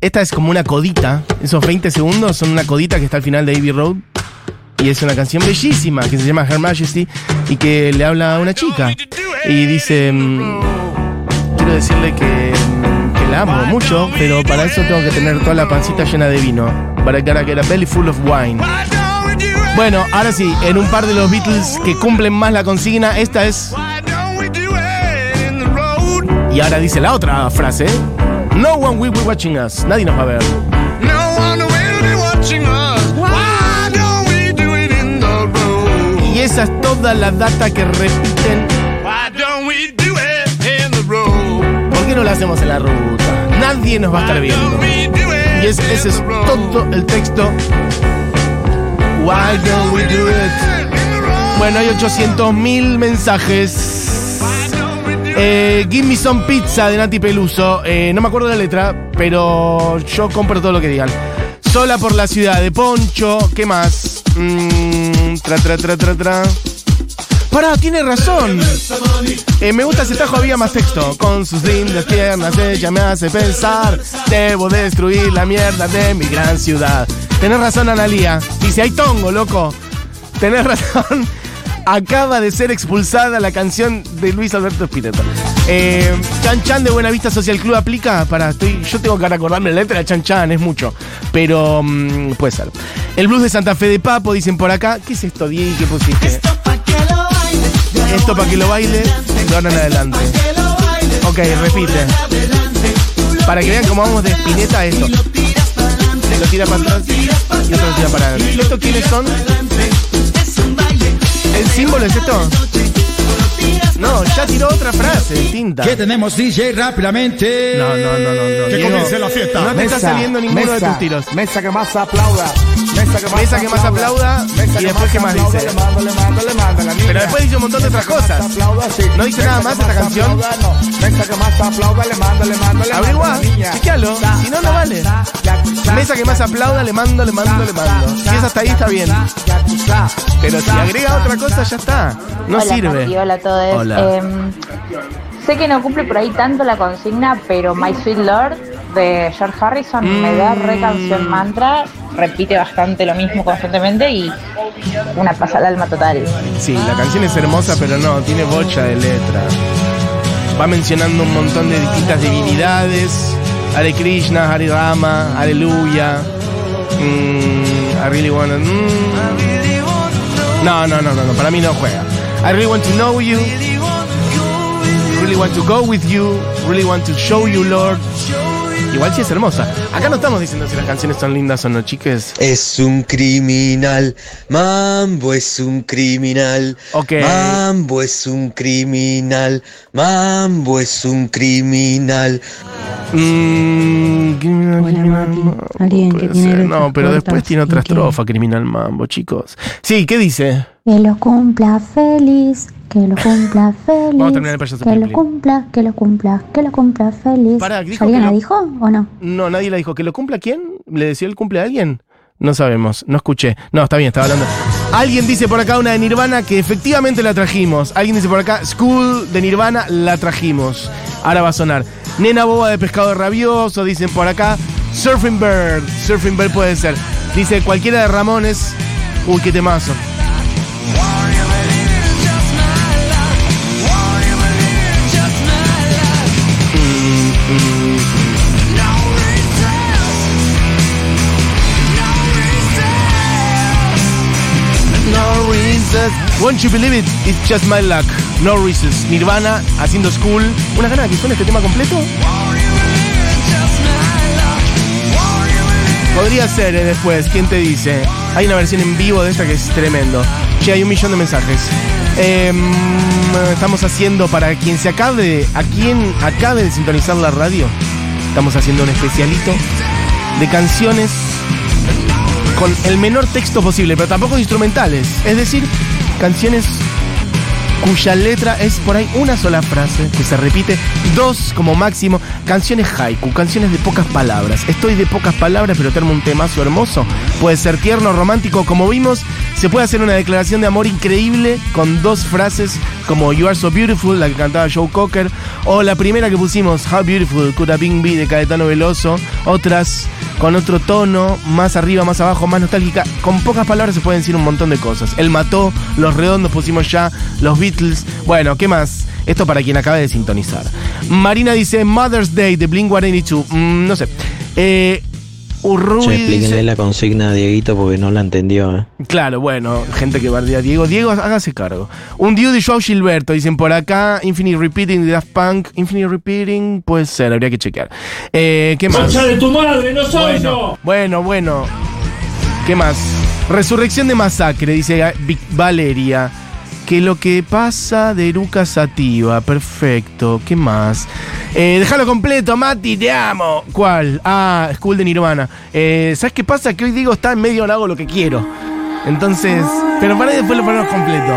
Esta 0.00 0.20
es 0.20 0.30
como 0.30 0.50
una 0.50 0.62
codita. 0.62 1.22
Esos 1.42 1.66
20 1.66 1.90
segundos 1.90 2.36
son 2.36 2.50
una 2.50 2.64
codita 2.64 2.98
que 2.98 3.06
está 3.06 3.16
al 3.16 3.22
final 3.22 3.46
de 3.46 3.56
Abbey 3.56 3.72
Road. 3.72 3.96
Y 4.82 4.90
es 4.90 5.02
una 5.02 5.14
canción 5.14 5.42
bellísima 5.44 6.02
que 6.02 6.18
se 6.18 6.26
llama 6.26 6.46
Her 6.48 6.58
Majesty 6.58 7.08
y 7.48 7.56
que 7.56 7.92
le 7.92 8.04
habla 8.04 8.36
a 8.36 8.40
una 8.40 8.52
chica. 8.52 8.92
Y 9.48 9.66
dice, 9.66 10.12
mm, 10.12 10.60
quiero 11.56 11.74
decirle 11.74 12.14
que, 12.14 12.52
la 13.30 13.40
amo 13.40 13.64
mucho, 13.66 14.10
pero 14.18 14.42
para 14.42 14.64
eso 14.64 14.82
tengo 14.82 15.00
que 15.02 15.10
tener 15.10 15.40
toda 15.40 15.54
la 15.54 15.68
pancita 15.68 16.04
llena 16.04 16.26
de 16.28 16.38
vino. 16.38 16.94
Para 17.04 17.22
que 17.22 17.32
get 17.32 17.58
a 17.58 17.62
belly 17.62 17.86
full 17.86 18.08
of 18.08 18.18
wine. 18.24 18.60
Bueno, 19.76 20.04
ahora 20.12 20.32
sí, 20.32 20.52
en 20.64 20.78
un 20.78 20.86
par 20.90 21.06
de 21.06 21.14
los 21.14 21.30
Beatles 21.30 21.78
que 21.84 21.94
cumplen 21.96 22.32
más 22.32 22.52
la 22.52 22.64
consigna, 22.64 23.18
esta 23.18 23.44
es... 23.44 23.72
Y 26.52 26.60
ahora 26.60 26.78
dice 26.78 27.00
la 27.00 27.12
otra 27.12 27.50
frase. 27.50 27.86
No 28.56 28.74
one 28.76 28.96
will 28.96 29.10
be 29.12 29.20
watching 29.20 29.58
us. 29.58 29.84
Nadie 29.84 30.06
nos 30.06 30.16
va 30.18 30.22
a 30.22 30.24
ver. 30.24 30.42
Y 36.34 36.38
esa 36.38 36.62
es 36.64 36.80
toda 36.80 37.12
la 37.12 37.30
data 37.30 37.68
que 37.70 37.84
repiten. 37.84 38.66
¿Por 41.90 42.06
qué 42.06 42.14
no 42.16 42.24
la 42.24 42.32
hacemos 42.32 42.62
en 42.62 42.68
la 42.68 42.78
ruta? 42.78 43.24
Nadie 43.60 43.98
nos 44.00 44.14
va 44.14 44.20
a 44.20 44.22
estar 44.22 44.40
viendo. 44.40 44.78
Y 45.62 45.66
es- 45.66 45.78
ese 45.78 46.08
es 46.08 46.22
todo 46.46 46.86
el 46.92 47.04
texto. 47.04 47.50
Why 49.26 49.58
don't 49.64 49.92
we 49.92 50.04
do 50.04 50.28
it? 50.28 51.58
Bueno, 51.58 51.80
hay 51.80 51.88
800.000 51.88 52.96
mensajes. 52.96 54.38
Eh, 55.38 55.84
Give 55.90 56.06
me 56.06 56.14
some 56.14 56.44
pizza 56.46 56.88
de 56.88 56.96
Nati 56.96 57.18
Peluso. 57.18 57.82
Eh, 57.84 58.12
no 58.14 58.20
me 58.20 58.28
acuerdo 58.28 58.48
la 58.48 58.54
letra. 58.54 59.10
pero 59.16 59.98
yo 59.98 60.28
compro 60.28 60.60
todo 60.60 60.70
lo 60.72 60.80
que 60.80 60.88
digan. 60.88 61.08
Sola 61.72 61.98
por 61.98 62.14
la 62.14 62.28
ciudad 62.28 62.60
de 62.60 62.70
Poncho, 62.70 63.38
¿qué 63.54 63.66
más? 63.66 64.22
Mm, 64.36 65.34
tra, 65.42 65.56
tra, 65.56 65.76
tra, 65.76 65.96
tra, 65.96 66.14
tra. 66.14 66.42
Pará, 67.50 67.76
tiene 67.78 68.02
razón. 68.02 68.60
Eh, 69.60 69.72
me 69.72 69.82
gusta 69.82 70.02
ese 70.02 70.14
tajo, 70.14 70.36
había 70.36 70.56
más 70.56 70.72
texto. 70.72 71.16
Con 71.18 71.44
sus 71.44 71.64
lindas 71.64 72.04
piernas, 72.04 72.56
ella 72.58 72.90
me 72.90 73.00
hace 73.00 73.28
pensar. 73.30 73.98
Debo 74.28 74.68
destruir 74.68 75.32
la 75.32 75.46
mierda 75.46 75.88
de 75.88 76.14
mi 76.14 76.26
gran 76.26 76.58
ciudad. 76.58 77.08
Tenés 77.40 77.58
razón, 77.58 77.88
Analía. 77.88 78.40
Dice, 78.60 78.82
hay 78.82 78.90
tongo, 78.90 79.30
loco. 79.30 79.74
Tenés 80.40 80.64
razón. 80.64 81.26
Acaba 81.86 82.40
de 82.40 82.50
ser 82.50 82.72
expulsada 82.72 83.38
la 83.38 83.52
canción 83.52 84.02
de 84.20 84.32
Luis 84.32 84.54
Alberto 84.54 84.84
Spinetta. 84.84 85.22
Eh, 85.68 86.12
Chan 86.42 86.62
Chan 86.64 86.82
de 86.82 86.90
Buenavista 86.90 87.30
Social 87.30 87.60
Club 87.60 87.76
aplica 87.76 88.24
para. 88.24 88.50
Estoy, 88.50 88.82
yo 88.82 89.00
tengo 89.00 89.16
que 89.18 89.28
recordarme 89.28 89.70
la 89.70 89.82
letra 89.82 89.98
de 89.98 90.04
Chan 90.04 90.22
Chan, 90.24 90.50
es 90.50 90.60
mucho. 90.60 90.92
Pero 91.30 91.82
mm, 91.84 92.32
puede 92.32 92.50
ser. 92.50 92.70
El 93.14 93.28
blues 93.28 93.42
de 93.42 93.50
Santa 93.50 93.76
Fe 93.76 93.86
de 93.86 94.00
Papo, 94.00 94.32
dicen 94.32 94.56
por 94.56 94.70
acá. 94.70 94.98
¿Qué 94.98 95.12
es 95.12 95.22
esto, 95.22 95.46
Diego? 95.48 95.76
¿Qué 95.78 95.86
pusiste? 95.86 96.26
Esto 98.16 98.34
para 98.34 98.50
que 98.50 98.56
lo 98.56 98.68
baile 98.68 99.02
de 99.48 99.54
ahora 99.54 99.70
en 99.70 99.78
adelante. 99.78 100.18
Ok, 101.24 101.38
repite. 101.60 102.06
Para 103.46 103.60
que 103.60 103.70
vean 103.70 103.86
cómo 103.86 104.02
vamos 104.02 104.24
de 104.24 104.30
Spinetta 104.30 104.80
a 104.80 104.86
esto. 104.86 105.06
Lo 106.38 106.46
tira 106.46 106.66
para 106.66 106.82
atrás 106.82 107.02
y 107.08 107.28
otro 107.28 107.86
lo 107.88 107.94
tira 107.94 108.08
para 108.08 108.26
adelante. 108.26 108.54
¿Y 108.54 108.60
estos 108.60 108.78
quiénes 108.78 109.04
son? 109.06 109.26
¿El 111.56 111.66
símbolo 111.68 112.04
es 112.04 112.16
esto? 112.16 112.48
No, 113.98 114.22
ya 114.24 114.46
tiró 114.46 114.68
otra 114.68 114.92
frase 114.92 115.34
distinta. 115.34 115.82
¿Qué 115.82 115.96
tenemos, 115.96 116.36
DJ, 116.36 116.72
rápidamente? 116.72 117.76
No, 117.78 117.96
no, 117.96 118.18
no, 118.18 118.18
no. 118.18 118.60
no. 118.60 118.68
Que 118.68 118.82
comience 118.82 119.18
la 119.18 119.28
fiesta. 119.30 119.60
No 119.62 119.74
te 119.74 119.84
está 119.84 119.98
saliendo 119.98 120.40
ninguno 120.40 120.72
de 120.72 120.80
tus 120.80 120.98
tiros. 120.98 121.32
Mesa 121.34 121.62
que 121.62 121.70
más 121.70 121.96
aplauda. 121.96 122.52
Mesa 122.96 123.18
que 123.18 123.26
más, 123.26 123.40
Mesa 123.40 123.60
que 123.60 123.68
más 123.68 123.84
aplauda 123.84 124.46
y 124.78 124.84
después 124.84 125.12
qué 125.12 125.20
más 125.20 125.34
dice. 125.34 125.66
Le 125.66 125.72
mando, 125.72 126.00
le 126.00 126.12
mando, 126.12 126.42
le 126.42 126.54
mando 126.54 126.82
a 126.82 126.84
la 126.84 126.94
niña. 126.94 127.06
Pero 127.06 127.20
después 127.20 127.42
dice 127.42 127.56
un 127.56 127.62
montón 127.62 127.82
de 127.82 127.88
otras 127.88 128.06
cosas. 128.06 128.40
Aplauda, 128.40 128.90
sí. 128.90 129.02
No 129.16 129.24
dice 129.24 129.38
Mesa 129.38 129.50
nada 129.50 129.58
que 129.58 129.64
más 129.64 129.78
esta 129.78 129.94
canción. 129.94 130.30
aplauda, 130.30 130.56
no. 130.62 131.00
Mesa 131.00 131.24
que 131.24 131.36
más 131.36 131.60
aplauda, 131.60 132.04
le 132.04 132.14
mando, 132.16 132.44
le 132.44 132.56
mando, 132.56 132.84
le 132.84 132.90
mando 132.90 132.94
a 132.94 132.96
Averigua, 132.98 133.40
chequealo. 133.72 134.16
Si 134.42 134.50
no, 134.50 134.62
no 134.62 134.72
vale. 134.72 135.04
Mesa 135.94 136.14
que 136.14 136.24
más 136.24 136.40
aplauda, 136.40 136.82
le 136.82 136.92
mando, 136.92 137.24
le 137.24 137.32
mando, 137.32 137.64
le 137.64 137.72
mando. 137.72 138.08
Si 138.16 138.28
es 138.28 138.44
hasta 138.44 138.60
ahí, 138.60 138.68
está 138.68 138.86
bien. 138.88 139.08
Pero 140.40 140.60
si 140.60 140.70
agrega 140.70 141.16
otra 141.16 141.36
cosa, 141.36 141.62
ya 141.62 141.76
está. 141.76 142.18
No 142.48 142.58
hola, 142.58 142.74
sirve. 142.74 143.00
Mati, 143.04 143.16
hola 143.16 143.34
a 143.34 143.38
todos. 143.38 143.74
Hola. 143.76 144.16
Em, 144.16 144.52
sé 145.44 145.56
que 145.56 145.68
no 145.68 145.82
cumple 145.82 146.04
por 146.04 146.18
ahí 146.18 146.30
tanto 146.30 146.64
la 146.64 146.76
consigna, 146.76 147.40
pero 147.46 147.74
My 147.74 147.94
Sweet 147.94 148.18
Lord 148.18 148.56
de 148.96 149.32
George 149.36 149.56
Harrison 149.60 150.22
me 150.22 150.34
da 150.34 150.54
re 150.56 150.80
canción 150.80 151.28
mantra, 151.30 151.84
repite 152.16 152.56
bastante 152.56 153.06
lo 153.06 153.14
mismo 153.14 153.44
constantemente 153.44 154.10
y 154.10 154.32
una 155.16 155.32
pasada 155.34 155.68
al 155.68 155.74
alma 155.74 155.86
total. 155.86 156.24
Sí, 156.58 156.72
la 156.74 156.94
canción 156.94 157.22
es 157.24 157.36
hermosa, 157.36 157.76
pero 157.78 157.96
no, 157.98 158.20
tiene 158.22 158.42
bocha 158.44 158.82
de 158.82 158.96
letra. 158.96 159.42
Va 160.60 160.66
mencionando 160.66 161.22
un 161.22 161.32
montón 161.34 161.68
de 161.70 161.78
distintas 161.78 162.20
divinidades. 162.20 163.36
Hare 163.76 163.92
Krishna, 163.92 164.52
Hare 164.52 164.68
Rama, 164.68 165.38
Aleluya. 165.38 166.18
Mm, 166.98 168.04
I 168.04 168.08
really 168.10 168.30
wanna. 168.30 168.56
mm. 168.58 170.64
No, 170.64 170.86
no, 170.86 171.00
no, 171.00 171.12
no, 171.14 171.22
no, 171.24 171.32
para 171.34 171.50
mí 171.50 171.60
no 171.60 171.72
juega. 171.74 172.02
I 172.42 172.50
really 172.52 172.66
want 172.66 172.82
to 172.84 172.90
know 172.96 173.20
you. 173.20 173.38
Really 175.20 175.36
want 175.36 175.54
to 175.54 175.62
go 175.64 175.82
with 175.82 176.04
you. 176.10 176.40
Really 176.66 176.84
want 176.84 177.04
to 177.06 177.14
show 177.14 177.46
you, 177.46 177.62
Lord. 177.64 177.98
Igual 178.96 179.12
sí 179.14 179.20
es 179.20 179.30
hermosa. 179.30 179.70
Acá 179.92 180.08
no 180.08 180.14
estamos 180.14 180.40
diciendo 180.40 180.66
si 180.66 180.74
las 180.74 180.86
canciones 180.86 181.18
son 181.18 181.34
lindas 181.34 181.62
o 181.66 181.68
no, 181.68 181.82
chiques. 181.82 182.32
Es 182.38 182.78
un 182.78 183.02
criminal, 183.02 184.16
Mambo 184.48 185.34
es 185.34 185.60
un 185.60 185.82
criminal. 185.82 186.78
Ok. 186.94 187.12
Mambo 187.20 188.00
es 188.00 188.26
un 188.26 188.48
criminal, 188.48 189.62
Mambo 189.92 190.80
es 190.80 191.04
un 191.04 191.28
criminal. 191.28 192.40
Mm, 193.12 194.32
criminal, 194.38 194.82
criminal, 194.84 195.56
Alguien 195.78 196.12
que 196.12 196.18
puede 196.18 196.32
tiene 196.32 196.48
ser. 196.50 196.58
letras 196.60 196.80
No, 196.80 196.92
pero 196.94 197.12
después 197.12 197.44
tiene 197.44 197.64
otra 197.64 197.80
estrofa, 197.80 198.24
Criminal 198.24 198.64
Mambo, 198.64 199.04
chicos. 199.04 199.58
Sí, 199.82 200.06
¿qué 200.06 200.16
dice? 200.16 200.64
Que 200.86 200.98
lo 201.00 201.18
cumpla 201.18 201.80
feliz, 201.80 202.68
que 202.88 203.00
lo 203.00 203.14
cumpla 203.16 203.72
feliz. 203.84 204.12
Vamos 204.18 204.28
a 204.30 204.32
terminar 204.32 204.52
el 204.54 204.58
payaso 204.58 204.84
Que 204.84 204.96
lo 204.96 205.12
cumpla, 205.12 205.66
que 205.72 205.82
lo 205.82 205.92
cumpla, 205.94 206.42
que 206.52 206.62
lo 206.62 206.72
cumpla 206.72 207.12
feliz. 207.12 207.58
Pará, 207.58 207.82
dijo 207.82 208.04
¿Alguien 208.04 208.22
la 208.22 208.28
lo- 208.30 208.36
dijo 208.36 208.54
o 208.80 208.90
no? 208.90 209.06
No, 209.20 209.50
nadie 209.50 209.70
la 209.70 209.76
dijo. 209.76 209.94
¿Que 209.94 210.02
lo 210.04 210.12
cumpla 210.12 210.38
quién? 210.38 210.60
¿Le 210.90 211.06
decía 211.06 211.28
el 211.28 211.34
cumple 211.34 211.60
a 211.60 211.64
alguien? 211.64 212.02
No 212.38 212.52
sabemos, 212.52 213.02
no 213.08 213.16
escuché. 213.16 213.56
No, 213.72 213.82
está 213.84 213.96
bien, 213.96 214.08
estaba 214.08 214.24
hablando. 214.26 214.44
Alguien 214.92 215.26
dice 215.26 215.48
por 215.48 215.58
acá 215.58 215.78
una 215.78 215.92
de 215.92 215.98
Nirvana 215.98 216.42
que 216.42 216.58
efectivamente 216.58 217.22
la 217.22 217.32
trajimos. 217.32 217.92
Alguien 217.96 218.14
dice 218.16 218.28
por 218.28 218.38
acá, 218.38 218.62
School 218.64 219.32
de 219.32 219.40
Nirvana 219.40 219.86
la 219.88 220.18
trajimos. 220.18 220.90
Ahora 221.24 221.40
va 221.40 221.48
a 221.48 221.52
sonar. 221.54 221.84
Nena 222.18 222.44
boba 222.44 222.68
de 222.70 222.78
pescado 222.78 223.14
rabioso, 223.14 223.84
dicen 223.84 224.10
por 224.10 224.28
acá. 224.28 224.58
Surfing 224.92 225.40
Bird, 225.40 225.82
Surfing 226.06 226.36
Bird 226.36 226.52
puede 226.52 226.76
ser. 226.76 226.94
Dice 227.34 227.62
cualquiera 227.62 228.02
de 228.02 228.08
Ramones. 228.08 228.74
Uy, 229.26 229.40
qué 229.40 229.50
temazo. 229.50 229.92
Won't 246.40 246.62
you 246.62 246.70
believe 246.70 246.92
it? 246.92 247.04
It's 247.26 247.48
just 247.48 247.66
my 247.66 247.80
luck. 247.80 248.04
No 248.42 248.56
reasons. 248.56 249.04
Nirvana 249.10 249.62
haciendo 249.78 250.10
school. 250.10 250.42
Una 250.78 250.88
gana 250.88 251.08
que 251.08 251.16
suene 251.16 251.34
este 251.34 251.44
tema 251.44 251.60
completo. 251.60 251.96
Podría 256.14 256.48
ser 256.48 256.74
eh, 256.74 256.84
después, 256.84 257.28
¿quién 257.28 257.46
te 257.46 257.56
dice? 257.56 258.02
Hay 258.34 258.46
una 258.46 258.56
versión 258.56 258.80
en 258.80 258.96
vivo 258.96 259.22
de 259.22 259.30
esta 259.30 259.46
que 259.46 259.52
es 259.52 259.68
tremendo. 259.70 260.22
Che, 260.60 260.72
hay 260.72 260.82
un 260.82 260.88
millón 260.88 261.10
de 261.10 261.16
mensajes. 261.18 261.60
Em, 262.16 262.72
estamos 263.52 263.84
haciendo 263.84 264.26
para 264.28 264.54
quien 264.54 264.78
se 264.78 264.88
acabe, 264.88 265.46
a 265.54 265.62
quien 265.62 266.14
acabe 266.22 266.62
de 266.64 266.70
sintonizar 266.70 267.16
la 267.16 267.30
radio, 267.30 267.66
estamos 268.28 268.56
haciendo 268.56 268.84
un 268.84 268.88
especialito 268.88 269.54
de 270.40 270.48
canciones 270.48 271.10
con 272.58 272.74
el 272.86 272.96
menor 272.96 273.26
texto 273.26 273.60
posible, 273.60 273.96
pero 273.96 274.08
tampoco 274.08 274.38
instrumentales. 274.38 275.06
Es 275.26 275.36
decir, 275.36 275.62
canciones 276.18 276.66
cuya 277.84 278.14
letra 278.14 278.60
es 278.60 278.78
por 278.80 278.96
ahí 278.96 279.08
una 279.14 279.36
sola 279.36 279.62
frase 279.62 280.08
que 280.10 280.24
se 280.24 280.36
repite, 280.36 280.78
dos 281.14 281.52
como 281.54 281.74
máximo, 281.74 282.20
canciones 282.44 282.88
haiku, 282.98 283.32
canciones 283.32 283.70
de 283.70 283.78
pocas 283.78 284.06
palabras. 284.06 284.68
Estoy 284.68 284.94
de 284.94 285.06
pocas 285.06 285.34
palabras, 285.34 285.76
pero 285.76 285.92
tengo 285.92 286.10
un 286.10 286.22
temazo 286.22 286.62
hermoso. 286.62 287.06
Puede 287.40 287.56
ser 287.56 287.78
tierno, 287.78 288.12
romántico, 288.12 288.64
como 288.64 288.88
vimos, 288.88 289.22
se 289.56 289.70
puede 289.70 289.84
hacer 289.84 290.02
una 290.02 290.12
declaración 290.12 290.60
de 290.60 290.66
amor 290.66 290.86
increíble 290.86 291.58
con 291.72 292.02
dos 292.02 292.26
frases 292.26 292.78
como 293.06 293.32
You 293.32 293.46
Are 293.46 293.56
So 293.56 293.70
Beautiful, 293.70 294.20
la 294.20 294.28
que 294.28 294.34
cantaba 294.34 294.68
Joe 294.72 294.88
Cocker, 294.90 295.30
o 295.64 295.82
la 295.82 295.94
primera 295.94 296.28
que 296.28 296.36
pusimos, 296.36 296.90
How 296.92 297.02
Beautiful 297.04 297.54
Could 297.54 297.70
Have 297.70 297.80
Been 297.80 298.02
Be 298.02 298.16
de 298.16 298.26
Caetano 298.26 298.66
Veloso, 298.66 299.16
otras 299.46 300.08
con 300.38 300.54
otro 300.54 300.78
tono, 300.78 301.38
más 301.46 301.76
arriba, 301.76 302.04
más 302.04 302.20
abajo, 302.20 302.46
más 302.46 302.60
nostálgica. 302.60 303.04
Con 303.22 303.40
pocas 303.40 303.66
palabras 303.66 303.94
se 303.94 304.02
pueden 304.02 304.20
decir 304.20 304.36
un 304.36 304.44
montón 304.44 304.70
de 304.70 304.76
cosas. 304.76 305.14
Él 305.16 305.30
mató, 305.30 305.72
los 305.96 306.14
redondos 306.14 306.52
pusimos 306.52 306.90
ya, 306.90 307.10
los 307.40 307.58
Beatles. 307.58 308.04
Bueno, 308.26 308.56
¿qué 308.56 308.68
más? 308.68 309.06
Esto 309.24 309.46
para 309.46 309.62
quien 309.62 309.76
acabe 309.76 310.00
de 310.00 310.08
sintonizar. 310.08 310.64
Marina 311.08 311.52
dice 311.52 311.84
Mother's 311.84 312.34
Day 312.34 312.56
de 312.56 312.66
Blink 312.66 312.88
182. 312.88 313.46
Mm, 313.48 313.86
no 313.86 313.96
sé. 313.96 314.08
Eh, 314.56 315.02
Urruy 315.66 316.00
Che, 316.04 316.10
dice- 316.10 316.22
explíquenle 316.24 316.62
la 316.62 316.76
consigna 316.76 317.30
a 317.30 317.32
Dieguito 317.32 317.76
porque 317.76 317.98
no 317.98 318.10
la 318.10 318.20
entendió, 318.20 318.76
¿eh? 318.76 318.86
Claro, 319.08 319.40
bueno, 319.40 319.82
gente 319.94 320.20
que 320.20 320.28
bardea 320.30 320.58
a 320.58 320.62
Diego. 320.62 320.86
Diego, 320.86 321.10
hágase 321.10 321.52
cargo. 321.52 321.88
Un 322.18 322.34
dude 322.34 322.52
de 322.52 322.62
Joao 322.62 322.80
Gilberto, 322.80 323.32
dicen 323.32 323.56
por 323.56 323.72
acá. 323.72 324.20
Infinite 324.22 324.58
Repeating 324.58 325.04
de 325.06 325.12
Daft 325.12 325.28
Punk. 325.28 325.68
Infinite 325.74 326.08
Repeating, 326.08 326.82
puede 326.82 327.06
ser, 327.06 327.32
habría 327.32 327.50
que 327.50 327.58
chequear. 327.58 327.90
Eh, 328.32 328.76
¿Qué 328.78 328.88
más? 328.88 328.98
¡Concha 329.02 329.24
de 329.26 329.36
tu 329.36 329.50
madre, 329.50 329.92
no 329.92 330.04
soy 330.04 330.32
bueno, 330.34 330.42
yo! 330.42 330.78
Bueno, 330.82 331.22
bueno. 331.22 331.64
¿Qué 332.66 332.74
más? 332.74 332.96
Resurrección 333.48 334.08
de 334.08 334.14
Masacre, 334.14 334.72
dice 334.72 335.12
Valeria. 335.50 336.30
Que 336.86 337.00
lo 337.00 337.16
que 337.16 337.42
pasa 337.42 338.14
de 338.14 338.28
Eruca 338.28 338.64
Sativa. 338.64 339.40
Perfecto. 339.40 340.40
¿Qué 340.46 340.54
más? 340.54 341.08
Eh, 341.52 341.78
déjalo 341.80 342.06
completo, 342.06 342.56
Mati, 342.56 342.96
te 342.96 343.10
amo. 343.10 343.64
¿Cuál? 343.72 344.20
Ah, 344.24 344.70
School 344.76 344.96
de 344.96 345.04
Nirvana. 345.04 345.48
Eh, 345.72 346.14
¿Sabes 346.16 346.32
qué 346.32 346.44
pasa? 346.44 346.74
Que 346.74 346.84
hoy 346.84 346.92
digo 346.92 347.12
está 347.12 347.32
en 347.32 347.40
medio, 347.40 347.64
hago 347.64 347.88
lo 347.88 347.96
que 347.96 348.06
quiero. 348.06 348.46
Entonces. 349.04 349.64
Pero 349.98 350.16
para 350.16 350.30
ahí 350.30 350.36
después 350.36 350.56
lo 350.56 350.64
ponemos 350.64 350.86
completo. 350.86 351.32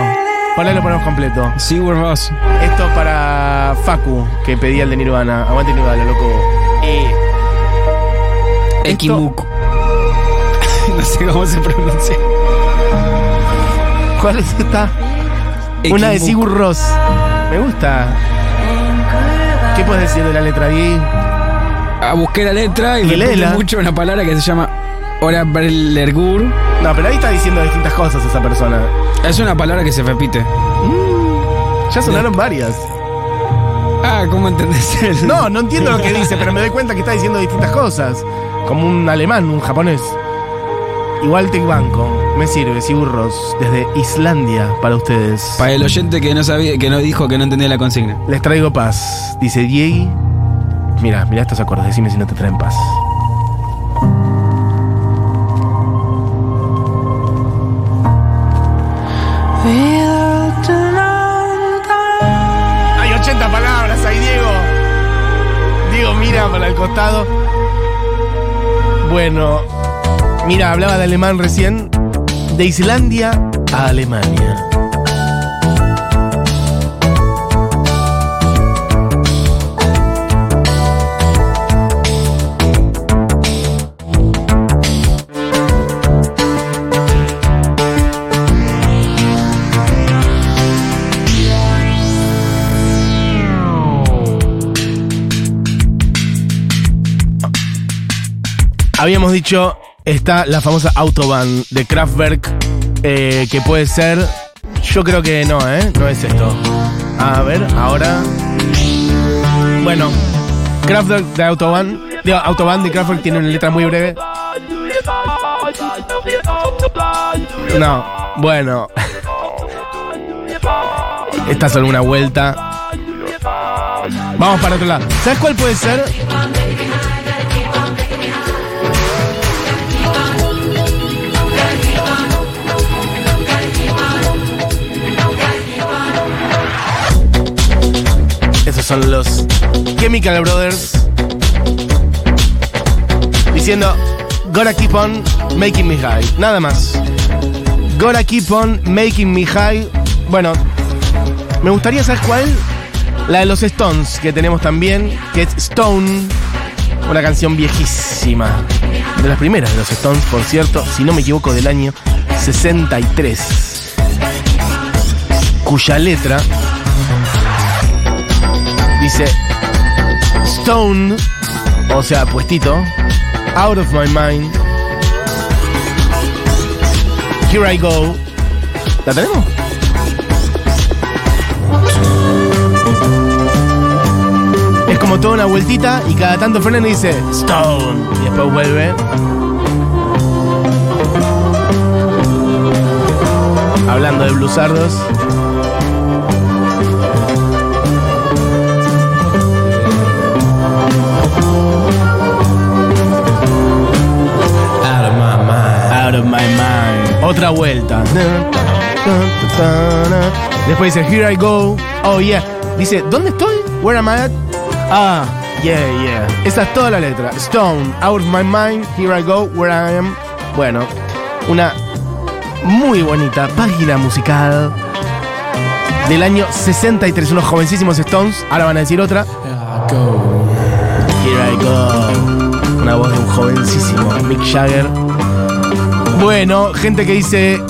Para 0.55 0.69
ahí 0.69 0.75
lo 0.75 0.83
ponemos 0.83 1.03
completo. 1.03 1.51
Sí, 1.57 1.79
Boss. 1.79 2.31
Esto 2.61 2.87
para 2.93 3.75
Facu, 3.85 4.27
que 4.45 4.55
pedía 4.55 4.83
el 4.83 4.91
de 4.91 4.97
Nirvana. 4.97 5.45
Aguante 5.49 5.73
Nirvana, 5.73 6.05
loco. 6.05 6.31
Eh, 6.83 7.11
Ekimuku. 8.85 9.45
no 10.95 11.03
sé 11.03 11.25
cómo 11.25 11.45
se 11.47 11.59
pronuncia. 11.59 12.15
¿Cuál 14.21 14.37
es 14.37 14.53
esta? 14.59 15.08
Una 15.91 16.09
de. 16.09 16.19
Sigur 16.19 16.51
Ross. 16.57 16.81
Me 17.51 17.59
gusta. 17.59 18.07
¿Qué 19.75 19.83
puedes 19.83 20.03
decir 20.03 20.23
de 20.23 20.33
la 20.33 20.41
letra 20.41 20.67
Diego? 20.67 21.01
Ah, 22.01 22.13
busqué 22.15 22.43
la 22.43 22.53
letra 22.53 22.99
y, 22.99 23.11
Y 23.13 23.17
me 23.17 23.47
mucho 23.47 23.77
una 23.77 23.93
palabra 23.93 24.23
que 24.25 24.35
se 24.35 24.41
llama 24.41 24.69
Orabrlergur. 25.21 26.41
No, 26.43 26.95
pero 26.95 27.07
ahí 27.09 27.15
está 27.15 27.29
diciendo 27.29 27.61
distintas 27.63 27.93
cosas 27.93 28.23
esa 28.25 28.41
persona. 28.41 28.79
Es 29.27 29.39
una 29.39 29.55
palabra 29.55 29.83
que 29.83 29.91
se 29.91 30.03
repite. 30.03 30.45
Ya 31.93 32.01
sonaron 32.01 32.33
varias. 32.33 32.75
Ah, 34.03 34.25
¿cómo 34.29 34.47
entendés 34.47 35.01
el- 35.03 35.27
No, 35.27 35.49
no 35.49 35.61
entiendo 35.61 35.91
lo 35.91 35.97
que 35.97 36.13
dice, 36.13 36.37
pero 36.37 36.53
me 36.53 36.61
doy 36.61 36.69
cuenta 36.69 36.93
que 36.93 37.01
está 37.01 37.11
diciendo 37.11 37.39
distintas 37.39 37.71
cosas. 37.71 38.23
Como 38.67 38.87
un 38.87 39.09
alemán, 39.09 39.49
un 39.49 39.59
japonés. 39.59 40.01
Igual 41.23 41.51
te 41.51 41.59
banco. 41.59 42.09
Me 42.37 42.47
sirve, 42.47 42.81
Sigurros, 42.81 43.33
desde 43.59 43.85
Islandia 43.95 44.73
para 44.81 44.95
ustedes. 44.95 45.55
Para 45.57 45.73
el 45.73 45.83
oyente 45.83 46.21
que 46.21 46.33
no 46.33 46.43
sabía, 46.43 46.77
que 46.77 46.89
no 46.89 46.99
dijo 46.99 47.27
que 47.27 47.37
no 47.37 47.43
entendía 47.43 47.67
la 47.67 47.77
consigna. 47.77 48.17
Les 48.27 48.41
traigo 48.41 48.71
paz. 48.71 49.37
Dice 49.41 49.61
Diego. 49.61 50.09
Mira, 51.01 51.25
mira 51.25 51.41
estos 51.41 51.59
acordes, 51.59 51.87
decime 51.87 52.09
si 52.09 52.17
no 52.17 52.25
te 52.25 52.35
traen 52.35 52.57
paz. 52.57 52.75
Hay 62.97 63.13
80 63.13 63.51
palabras 63.51 64.05
ahí, 64.05 64.19
Diego. 64.19 64.47
Diego, 65.91 66.13
mira 66.15 66.47
para 66.49 66.67
el 66.67 66.75
costado. 66.75 67.25
Bueno, 69.11 69.61
mira, 70.49 70.71
hablaba 70.71 70.97
de 70.97 71.03
alemán 71.03 71.37
recién. 71.37 71.91
De 72.57 72.65
Islandia 72.65 73.39
a 73.71 73.85
Alemania. 73.85 74.65
Habíamos 98.97 99.31
dicho, 99.31 99.77
está 100.05 100.45
la 100.45 100.61
famosa 100.61 100.91
Autobahn 100.95 101.63
de 101.69 101.85
Kraftwerk, 101.85 102.49
eh, 103.03 103.47
que 103.49 103.61
puede 103.61 103.85
ser. 103.85 104.25
Yo 104.83 105.03
creo 105.03 105.21
que 105.21 105.45
no, 105.45 105.59
¿eh? 105.67 105.91
No 105.99 106.07
es 106.07 106.23
esto. 106.23 106.55
A 107.19 107.41
ver, 107.41 107.65
ahora. 107.77 108.21
Bueno, 109.83 110.11
Kraftwerk 110.85 111.25
de 111.35 111.43
Autobahn. 111.43 112.09
De 112.23 112.33
Autobahn 112.33 112.83
de 112.83 112.91
Kraftwerk 112.91 113.21
tiene 113.21 113.39
una 113.39 113.47
letra 113.47 113.69
muy 113.69 113.85
breve. 113.85 114.15
No, 117.77 118.05
bueno. 118.37 118.87
Esta 121.49 121.65
es 121.65 121.71
solo 121.71 121.87
una 121.87 122.01
vuelta. 122.01 122.55
Vamos 124.37 124.61
para 124.61 124.75
otro 124.75 124.87
lado. 124.87 125.05
¿Sabes 125.23 125.39
cuál 125.39 125.55
puede 125.55 125.75
ser? 125.75 126.05
Son 138.89 139.11
los 139.11 139.45
Chemical 139.99 140.41
Brothers 140.41 140.93
diciendo 143.53 143.95
Gotta 144.51 144.73
keep 144.73 144.95
on 144.95 145.23
making 145.57 145.87
me 145.87 145.95
high. 145.95 146.25
Nada 146.39 146.59
más. 146.59 146.93
Gotta 147.99 148.23
keep 148.23 148.51
on 148.51 148.81
making 148.85 149.31
me 149.31 149.45
high. 149.45 149.87
Bueno, 150.29 150.53
me 151.61 151.69
gustaría 151.69 152.03
saber 152.03 152.19
cuál. 152.25 152.55
La 153.27 153.41
de 153.41 153.45
los 153.45 153.61
Stones, 153.61 154.17
que 154.19 154.33
tenemos 154.33 154.59
también, 154.59 155.15
que 155.35 155.43
es 155.43 155.49
Stone. 155.57 156.27
Una 157.11 157.21
canción 157.21 157.55
viejísima. 157.55 158.65
De 159.21 159.29
las 159.29 159.37
primeras 159.37 159.69
de 159.69 159.77
los 159.77 159.91
Stones, 159.91 160.23
por 160.31 160.41
cierto, 160.41 160.83
si 160.97 161.03
no 161.03 161.13
me 161.13 161.21
equivoco, 161.21 161.53
del 161.53 161.67
año 161.67 161.93
63. 162.43 163.93
Cuya 165.63 165.99
letra 165.99 166.39
dice 169.09 169.25
Stone, 170.45 171.15
o 171.95 172.03
sea, 172.03 172.27
puestito, 172.27 172.75
out 173.55 173.79
of 173.79 173.91
my 173.91 174.05
mind. 174.07 174.53
Here 177.51 177.65
I 177.73 177.77
go. 177.77 178.15
¿La 179.07 179.13
tenemos? 179.13 179.45
Es 184.87 184.99
como 184.99 185.19
toda 185.19 185.33
una 185.33 185.45
vueltita 185.45 186.03
y 186.07 186.13
cada 186.13 186.37
tanto 186.37 186.61
frena 186.61 186.87
y 186.87 186.91
dice 186.91 187.15
Stone. 187.31 188.07
Y 188.21 188.25
después 188.25 188.53
vuelve. 188.53 188.93
Hablando 193.89 194.25
de 194.25 194.31
blusardos. 194.31 194.93
Otra 207.29 207.51
vuelta. 207.51 208.03
Después 210.67 210.95
dice, 210.95 211.07
Here 211.07 211.31
I 211.31 211.35
go. 211.35 211.77
Oh, 212.03 212.19
yeah. 212.19 212.43
Dice, 212.75 213.03
¿dónde 213.11 213.29
estoy? 213.29 213.57
Where 213.83 213.99
am 213.99 214.07
I 214.07 214.21
at? 214.21 214.31
Ah, 214.89 215.25
yeah, 215.61 215.77
yeah. 216.01 216.27
Esa 216.43 216.63
es 216.63 216.73
toda 216.73 216.89
la 216.89 216.99
letra. 216.99 217.29
Stone, 217.37 217.93
out 218.01 218.21
of 218.21 218.27
my 218.27 218.41
mind. 218.41 218.83
Here 218.97 219.15
I 219.15 219.21
go. 219.21 219.43
Where 219.53 219.71
I 219.71 219.95
am. 219.95 220.15
Bueno, 220.55 220.87
una 221.47 221.71
muy 222.63 223.03
bonita 223.03 223.47
página 223.49 223.99
musical 223.99 224.71
del 226.09 226.23
año 226.23 226.47
63. 226.49 227.31
Unos 227.31 227.43
jovencísimos 227.43 227.99
Stones. 227.99 228.43
Ahora 228.49 228.65
van 228.65 228.77
a 228.77 228.79
decir 228.79 228.99
otra. 228.99 229.23
Here 231.23 231.53
I 231.53 231.63
go. 231.63 232.81
Una 232.81 232.95
voz 232.95 233.11
de 233.11 233.19
un 233.19 233.27
jovencísimo 233.27 234.09
Mick 234.23 234.41
Jagger. 234.51 235.08
Bueno, 236.19 236.73
gente 236.73 237.05
que 237.05 237.13
dice. 237.13 237.61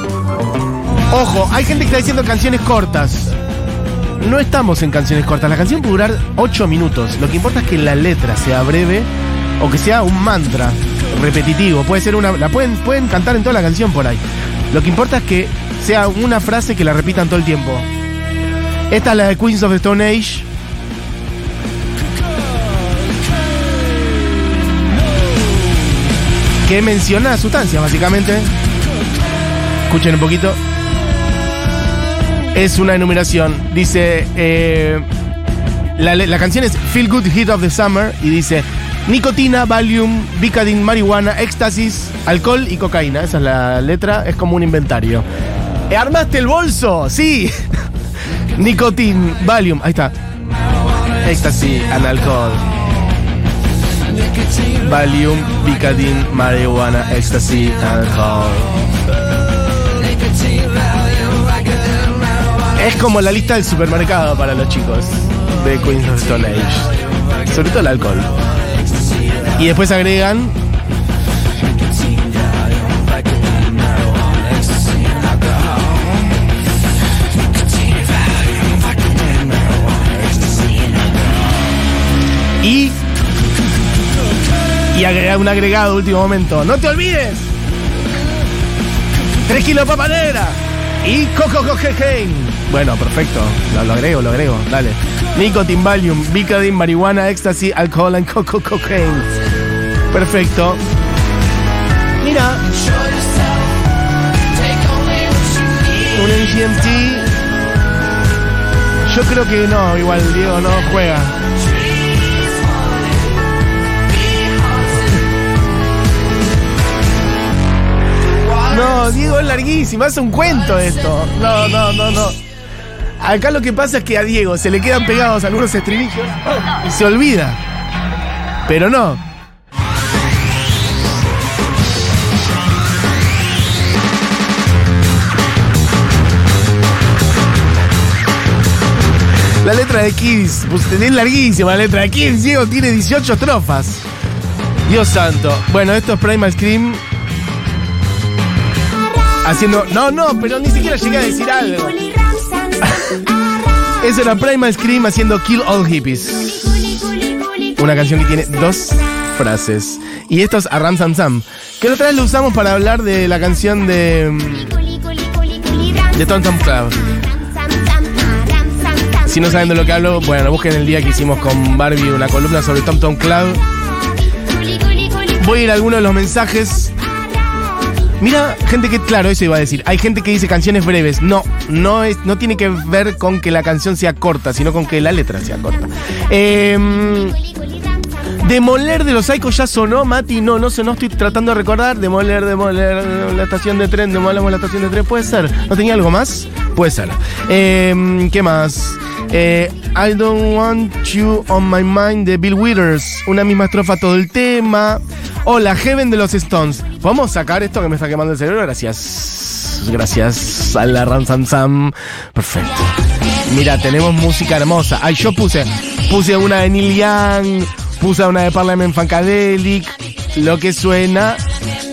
Ojo, 1.12 1.48
hay 1.52 1.64
gente 1.66 1.82
que 1.82 1.86
está 1.86 1.98
diciendo 1.98 2.24
canciones 2.24 2.62
cortas. 2.62 3.32
No 4.28 4.40
estamos 4.40 4.82
en 4.82 4.92
canciones 4.92 5.26
cortas. 5.26 5.50
La 5.50 5.56
canción 5.58 5.82
puede 5.82 5.92
durar 5.92 6.18
8 6.36 6.68
minutos. 6.68 7.20
Lo 7.22 7.30
que 7.30 7.36
importa 7.36 7.60
es 7.60 7.68
que 7.68 7.78
la 7.78 7.96
letra 7.96 8.36
sea 8.36 8.64
breve 8.64 9.02
o 9.62 9.70
que 9.70 9.78
sea 9.78 10.02
un 10.02 10.24
mantra 10.24 10.72
repetitivo. 11.22 11.84
Puede 11.84 12.02
ser 12.02 12.16
una. 12.16 12.32
La 12.34 12.50
pueden, 12.50 12.76
pueden 12.78 13.08
cantar 13.08 13.36
en 13.36 13.44
toda 13.44 13.54
la 13.54 13.62
canción 13.62 13.92
por 13.92 14.08
ahí. 14.08 14.18
Lo 14.74 14.82
que 14.82 14.90
importa 14.90 15.18
es 15.18 15.24
que 15.24 15.48
sea 15.86 16.08
una 16.08 16.40
frase 16.40 16.76
que 16.76 16.84
la 16.84 16.94
repitan 16.94 17.28
todo 17.28 17.38
el 17.38 17.46
tiempo. 17.46 17.72
Esta 18.90 19.12
es 19.12 19.18
la 19.18 19.28
de 19.28 19.38
Queens 19.38 19.62
of 19.62 19.70
the 19.70 19.78
Stone 19.78 20.04
Age. 20.04 20.49
Que 26.70 26.82
menciona 26.84 27.36
sustancias, 27.36 27.82
básicamente. 27.82 28.38
Escuchen 29.88 30.14
un 30.14 30.20
poquito. 30.22 30.54
Es 32.56 32.78
una 32.78 32.94
enumeración. 32.96 33.56
Dice. 33.74 34.28
eh, 34.36 35.00
la, 35.98 36.16
la 36.16 36.38
canción 36.40 36.64
es 36.64 36.78
Feel 36.94 37.10
Good 37.10 37.26
Hit 37.26 37.50
of 37.50 37.60
the 37.62 37.70
Summer 37.70 38.14
y 38.24 38.30
dice 38.30 38.64
nicotina, 39.10 39.66
Valium, 39.66 40.22
Vicodin, 40.40 40.82
marihuana, 40.82 41.42
éxtasis, 41.42 42.10
alcohol 42.26 42.68
y 42.70 42.78
cocaína. 42.78 43.24
Esa 43.24 43.38
es 43.38 43.44
la 43.44 43.82
letra, 43.82 44.24
es 44.28 44.36
como 44.36 44.56
un 44.56 44.64
inventario. 44.64 45.24
Eh, 45.90 45.98
¿Armaste 45.98 46.38
el 46.38 46.48
bolso? 46.48 47.10
Sí. 47.10 47.50
Nicotin, 48.58 49.34
Valium, 49.46 49.82
ahí 49.84 49.90
está. 49.90 50.12
Éxtasis 51.28 51.82
and 51.92 52.06
alcohol. 52.06 52.52
Valium, 54.90 55.38
Vicodin, 55.66 56.26
marihuana, 56.34 57.16
éxtasis, 57.16 57.72
alcohol. 57.84 58.50
Es 62.86 62.96
como 62.96 63.22
la 63.22 63.32
lista 63.32 63.56
del 63.56 63.66
supermercado 63.66 64.36
para 64.38 64.54
los 64.54 64.68
chicos 64.70 65.06
de 65.66 65.78
Queens 65.80 66.22
Stone 66.24 66.48
Age. 66.48 67.54
Sobre 67.54 67.70
todo 67.70 67.82
el 67.82 67.88
alcohol. 67.88 68.20
Y 69.60 69.68
después 69.68 69.92
agregan 69.92 70.50
Y 85.00 85.06
agregar 85.06 85.38
un 85.38 85.48
agregado 85.48 85.96
último 85.96 86.20
momento. 86.20 86.66
¡No 86.66 86.78
te 86.78 86.90
olvides! 86.90 87.34
3 89.48 89.64
kilos 89.64 89.86
de 89.86 89.90
papa 89.90 90.10
negra. 90.10 90.50
Y 91.06 91.26
Coco 91.28 91.66
Cojejein. 91.66 92.30
Bueno, 92.70 92.98
perfecto. 92.98 93.40
Lo, 93.86 93.94
agrego, 93.94 94.22
lo 94.22 94.32
agrego. 94.32 94.58
Dale. 94.70 94.90
Nicotin 95.38 95.82
Valium, 95.86 96.22
Vicodin, 96.34 96.76
marihuana, 96.76 97.30
ecstasy, 97.30 97.72
alcohol 97.74 98.14
and 98.16 98.30
Coco 98.30 98.60
Cocaine. 98.60 99.24
Perfecto. 100.12 100.76
Mira. 102.26 102.58
Un 106.22 106.30
MGMT. 106.30 106.86
Yo 109.16 109.22
creo 109.24 109.48
que 109.48 109.66
no, 109.66 109.98
igual 109.98 110.34
Diego 110.34 110.60
no 110.60 110.70
juega. 110.92 111.18
No, 118.80 119.12
Diego 119.12 119.40
es 119.40 119.46
larguísimo, 119.46 120.06
es 120.06 120.16
un 120.16 120.32
cuento 120.32 120.80
esto. 120.80 121.28
No, 121.42 121.68
no, 121.68 121.92
no, 121.92 122.12
no. 122.12 122.28
Acá 123.22 123.52
lo 123.52 123.60
que 123.60 123.74
pasa 123.74 123.98
es 123.98 124.06
que 124.06 124.18
a 124.18 124.24
Diego 124.24 124.58
se 124.58 124.72
le 124.72 124.80
quedan 124.80 125.06
pegados 125.06 125.44
algunos 125.44 125.76
estribillos 125.76 126.26
y 126.88 126.90
se 126.90 127.04
olvida. 127.04 127.54
Pero 128.70 128.90
no. 128.90 129.18
La 139.66 139.74
letra 139.74 140.04
de 140.04 140.14
Kids, 140.14 140.68
pues, 140.70 140.90
es 140.90 141.12
larguísima 141.12 141.72
la 141.72 141.84
letra 141.84 142.02
de 142.02 142.10
Kids, 142.10 142.44
Diego 142.44 142.66
tiene 142.66 142.92
18 142.92 143.34
estrofas. 143.34 144.00
Dios 144.90 145.10
santo. 145.10 145.54
Bueno, 145.74 145.94
esto 145.94 146.14
es 146.14 146.20
Primal 146.20 146.54
Scream 146.54 146.94
haciendo. 149.46 149.86
No, 149.94 150.12
no, 150.12 150.40
pero 150.40 150.60
ni 150.60 150.70
siquiera 150.70 150.96
llegué 150.96 151.18
a 151.18 151.22
decir 151.22 151.50
algo. 151.50 151.88
Eso 154.04 154.22
era 154.22 154.36
Primal 154.36 154.74
Scream 154.74 155.06
haciendo 155.06 155.42
Kill 155.44 155.62
All 155.68 155.86
Hippies. 155.86 156.64
Una 157.82 157.96
canción 157.96 158.22
que 158.22 158.28
tiene 158.28 158.46
dos 158.60 158.90
frases. 159.38 160.00
Y 160.30 160.42
esto 160.42 160.58
es 160.58 160.68
a 160.68 160.80
Ram 160.80 160.98
Sam 160.98 161.16
Sam. 161.16 161.42
Que 161.82 161.90
otra 161.90 162.08
vez 162.08 162.16
lo 162.16 162.24
usamos 162.24 162.54
para 162.54 162.74
hablar 162.74 163.04
de 163.04 163.28
la 163.28 163.40
canción 163.40 163.88
de. 163.88 164.32
de 166.18 166.26
Tom 166.26 166.42
Tom 166.42 166.58
Cloud. 166.60 166.94
Si 169.26 169.40
no 169.40 169.52
saben 169.52 169.70
de 169.70 169.76
lo 169.76 169.86
que 169.86 169.94
hablo, 169.94 170.22
bueno, 170.22 170.52
busquen 170.52 170.74
el 170.74 170.86
día 170.86 171.02
que 171.02 171.10
hicimos 171.10 171.40
con 171.40 171.78
Barbie 171.78 172.10
una 172.10 172.28
columna 172.28 172.62
sobre 172.62 172.82
Tom 172.82 173.00
Tom 173.00 173.16
Cloud. 173.16 173.56
Voy 175.46 175.60
a 175.60 175.64
ir 175.64 175.72
a 175.72 175.76
algunos 175.76 175.98
de 175.98 176.04
los 176.04 176.14
mensajes 176.14 176.89
Mira, 178.22 178.56
gente 178.68 178.90
que, 178.90 179.00
claro, 179.00 179.30
eso 179.30 179.46
iba 179.46 179.56
a 179.56 179.60
decir. 179.60 179.82
Hay 179.86 179.98
gente 179.98 180.22
que 180.22 180.32
dice 180.32 180.48
canciones 180.48 180.86
breves. 180.86 181.22
No, 181.22 181.44
no, 181.70 182.04
es, 182.04 182.18
no 182.26 182.38
tiene 182.38 182.58
que 182.58 182.70
ver 182.70 183.18
con 183.18 183.40
que 183.42 183.52
la 183.52 183.64
canción 183.64 183.96
sea 183.96 184.14
corta, 184.14 184.54
sino 184.54 184.74
con 184.74 184.86
que 184.86 185.00
la 185.02 185.12
letra 185.12 185.40
sea 185.40 185.58
corta. 185.58 185.88
Eh, 186.30 186.78
Demoler 188.50 189.04
de 189.04 189.14
los 189.14 189.28
Psychos 189.28 189.58
ya 189.58 189.68
sonó, 189.68 190.06
Mati. 190.06 190.42
No, 190.42 190.58
no 190.58 190.72
sonó, 190.72 190.94
estoy 190.94 191.08
tratando 191.10 191.52
de 191.52 191.56
recordar. 191.56 191.98
Demoler, 191.98 192.44
demoler, 192.44 193.06
la 193.36 193.44
estación 193.44 193.78
de 193.78 193.88
tren, 193.88 194.12
demolamos 194.12 194.50
la 194.50 194.58
estación 194.58 194.82
de 194.82 194.90
tren. 194.90 195.06
Puede 195.06 195.24
ser. 195.24 195.52
¿No 195.70 195.78
tenía 195.78 195.94
algo 195.94 196.10
más? 196.10 196.48
Puede 196.76 196.90
ser. 196.90 197.10
Em, 197.48 198.28
¿Qué 198.32 198.42
más? 198.42 198.92
Eh, 199.32 199.72
I 199.96 200.16
don't 200.16 200.58
want 200.58 200.92
you 201.14 201.46
on 201.48 201.70
my 201.70 201.84
mind 201.84 202.26
de 202.26 202.38
Bill 202.38 202.56
Withers. 202.56 203.22
Una 203.28 203.44
misma 203.44 203.66
estrofa 203.66 203.98
todo 203.98 204.16
el 204.16 204.32
tema. 204.32 205.00
Hola, 205.46 205.76
Heaven 205.76 206.10
de 206.10 206.18
los 206.18 206.34
Stones. 206.34 206.84
¿Podemos 207.04 207.30
sacar 207.30 207.62
esto 207.62 207.84
que 207.84 207.88
me 207.88 207.98
está 207.98 208.08
quemando 208.08 208.34
el 208.34 208.40
cerebro? 208.40 208.64
Gracias. 208.64 209.84
Gracias 209.92 210.76
a 210.76 210.88
la 210.88 211.06
Ram 211.06 211.24
Sam 211.24 211.46
Sam. 211.46 211.92
Perfecto. 212.34 212.82
Mira, 213.56 213.78
tenemos 213.78 214.12
música 214.16 214.58
hermosa. 214.58 214.98
Ay, 215.04 215.14
yo 215.14 215.34
puse, 215.34 215.66
puse 216.10 216.36
una 216.36 216.62
de 216.62 216.70
Neil 216.72 216.96
Young 216.96 217.64
Pusa 218.02 218.28
una 218.28 218.44
de 218.44 218.52
Parliament 218.52 218.94
Funkadelic. 218.94 219.86
Lo 220.38 220.58
que 220.58 220.74
suena. 220.74 221.36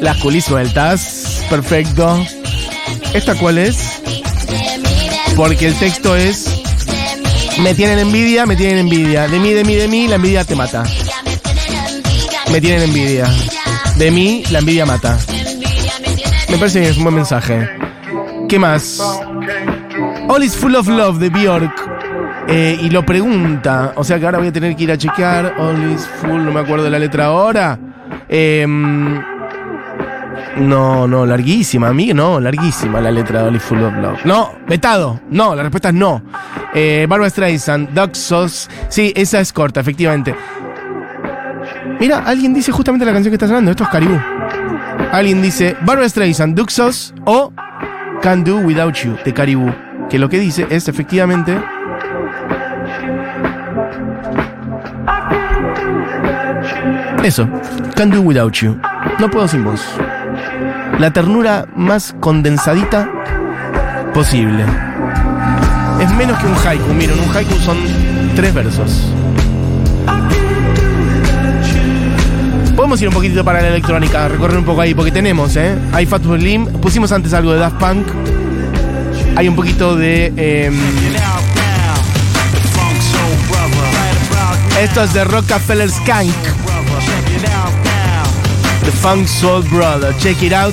Las 0.00 0.18
culis 0.18 0.44
sueltas. 0.44 1.44
Perfecto. 1.50 2.24
¿Esta 3.12 3.34
cuál 3.34 3.58
es? 3.58 4.00
Porque 5.36 5.66
el 5.66 5.74
texto 5.74 6.14
es. 6.16 6.62
Me 7.60 7.74
tienen 7.74 7.98
envidia, 7.98 8.46
me 8.46 8.56
tienen 8.56 8.78
envidia. 8.78 9.28
De 9.28 9.38
mí, 9.38 9.52
de 9.52 9.64
mí, 9.64 9.74
de 9.74 9.88
mí, 9.88 10.08
la 10.08 10.16
envidia 10.16 10.44
te 10.44 10.54
mata. 10.54 10.84
Me 12.52 12.60
tienen 12.60 12.82
envidia. 12.82 13.26
De 13.96 14.10
mí, 14.10 14.44
la 14.50 14.58
envidia 14.58 14.86
mata. 14.86 15.18
Me 16.48 16.58
parece 16.58 16.82
que 16.82 16.88
es 16.90 16.96
un 16.96 17.04
buen 17.04 17.14
mensaje. 17.14 17.68
¿Qué 18.48 18.58
más? 18.58 19.00
All 20.28 20.42
is 20.42 20.54
full 20.56 20.74
of 20.74 20.86
love 20.86 21.18
de 21.18 21.30
Bjork. 21.30 21.85
Eh, 22.48 22.78
y 22.80 22.90
lo 22.90 23.04
pregunta, 23.04 23.92
o 23.96 24.04
sea 24.04 24.20
que 24.20 24.24
ahora 24.24 24.38
voy 24.38 24.48
a 24.48 24.52
tener 24.52 24.76
que 24.76 24.84
ir 24.84 24.92
a 24.92 24.98
chequear. 24.98 25.54
All 25.58 25.92
is 25.92 26.06
full, 26.06 26.44
no 26.44 26.52
me 26.52 26.60
acuerdo 26.60 26.84
de 26.84 26.90
la 26.90 26.98
letra 26.98 27.26
ahora. 27.26 27.78
Eh, 28.28 28.64
no, 30.56 31.06
no, 31.06 31.26
larguísima, 31.26 31.88
a 31.88 31.92
mí 31.92 32.12
no, 32.14 32.40
larguísima 32.40 33.00
la 33.00 33.10
letra 33.10 33.42
de 33.42 33.48
All 33.48 33.56
is 33.56 33.62
full 33.62 33.82
of 33.82 33.94
love. 33.96 34.24
No, 34.24 34.52
vetado, 34.66 35.20
no, 35.30 35.54
la 35.54 35.62
respuesta 35.62 35.88
es 35.88 35.94
no. 35.94 36.22
Eh, 36.74 37.06
Barbara 37.08 37.30
Streisand, 37.30 37.90
Doxos, 37.90 38.70
sí, 38.88 39.12
esa 39.16 39.40
es 39.40 39.52
corta, 39.52 39.80
efectivamente. 39.80 40.34
Mira, 42.00 42.18
alguien 42.20 42.54
dice 42.54 42.72
justamente 42.72 43.04
la 43.04 43.12
canción 43.12 43.30
que 43.30 43.36
está 43.36 43.48
sonando, 43.48 43.70
esto 43.70 43.84
es 43.84 43.90
Caribú. 43.90 44.18
Alguien 45.12 45.42
dice 45.42 45.76
Barbara 45.82 46.08
Streisand, 46.08 46.56
Duxos 46.56 47.14
o 47.24 47.52
Can 48.22 48.44
Do 48.44 48.56
Without 48.58 48.94
You 48.94 49.16
de 49.24 49.34
Caribú. 49.34 49.72
Que 50.08 50.18
lo 50.18 50.28
que 50.28 50.38
dice 50.38 50.66
es 50.70 50.88
efectivamente 50.88 51.58
Eso, 57.26 57.48
Can't 57.96 58.14
Do 58.14 58.20
Without 58.20 58.52
You. 58.52 58.78
No 59.18 59.28
puedo 59.28 59.48
sin 59.48 59.64
vos. 59.64 59.80
La 61.00 61.10
ternura 61.10 61.66
más 61.74 62.14
condensadita 62.20 63.10
posible. 64.14 64.64
Es 66.00 66.08
menos 66.12 66.38
que 66.38 66.46
un 66.46 66.54
haiku. 66.54 66.94
Miren, 66.94 67.18
un 67.18 67.36
haiku 67.36 67.56
son 67.56 67.78
tres 68.36 68.54
versos. 68.54 69.12
Podemos 72.76 73.02
ir 73.02 73.08
un 73.08 73.14
poquitito 73.14 73.44
para 73.44 73.60
la 73.60 73.70
electrónica, 73.70 74.28
recorrer 74.28 74.58
un 74.58 74.64
poco 74.64 74.82
ahí, 74.82 74.94
porque 74.94 75.10
tenemos, 75.10 75.56
¿eh? 75.56 75.76
Hay 75.92 76.06
Fatboy 76.06 76.38
Slim, 76.38 76.66
pusimos 76.80 77.10
antes 77.10 77.34
algo 77.34 77.54
de 77.54 77.58
Daft 77.58 77.78
Punk. 77.78 78.06
Hay 79.34 79.48
un 79.48 79.56
poquito 79.56 79.96
de. 79.96 80.32
Eh, 80.36 80.70
esto 84.80 85.02
es 85.02 85.12
de 85.12 85.24
Rockefeller 85.24 85.90
Skank. 85.90 86.65
The 88.86 88.92
Funk 88.92 89.26
Soul 89.26 89.64
Brother. 89.64 90.16
Check 90.18 90.44
it 90.44 90.52
out. 90.52 90.72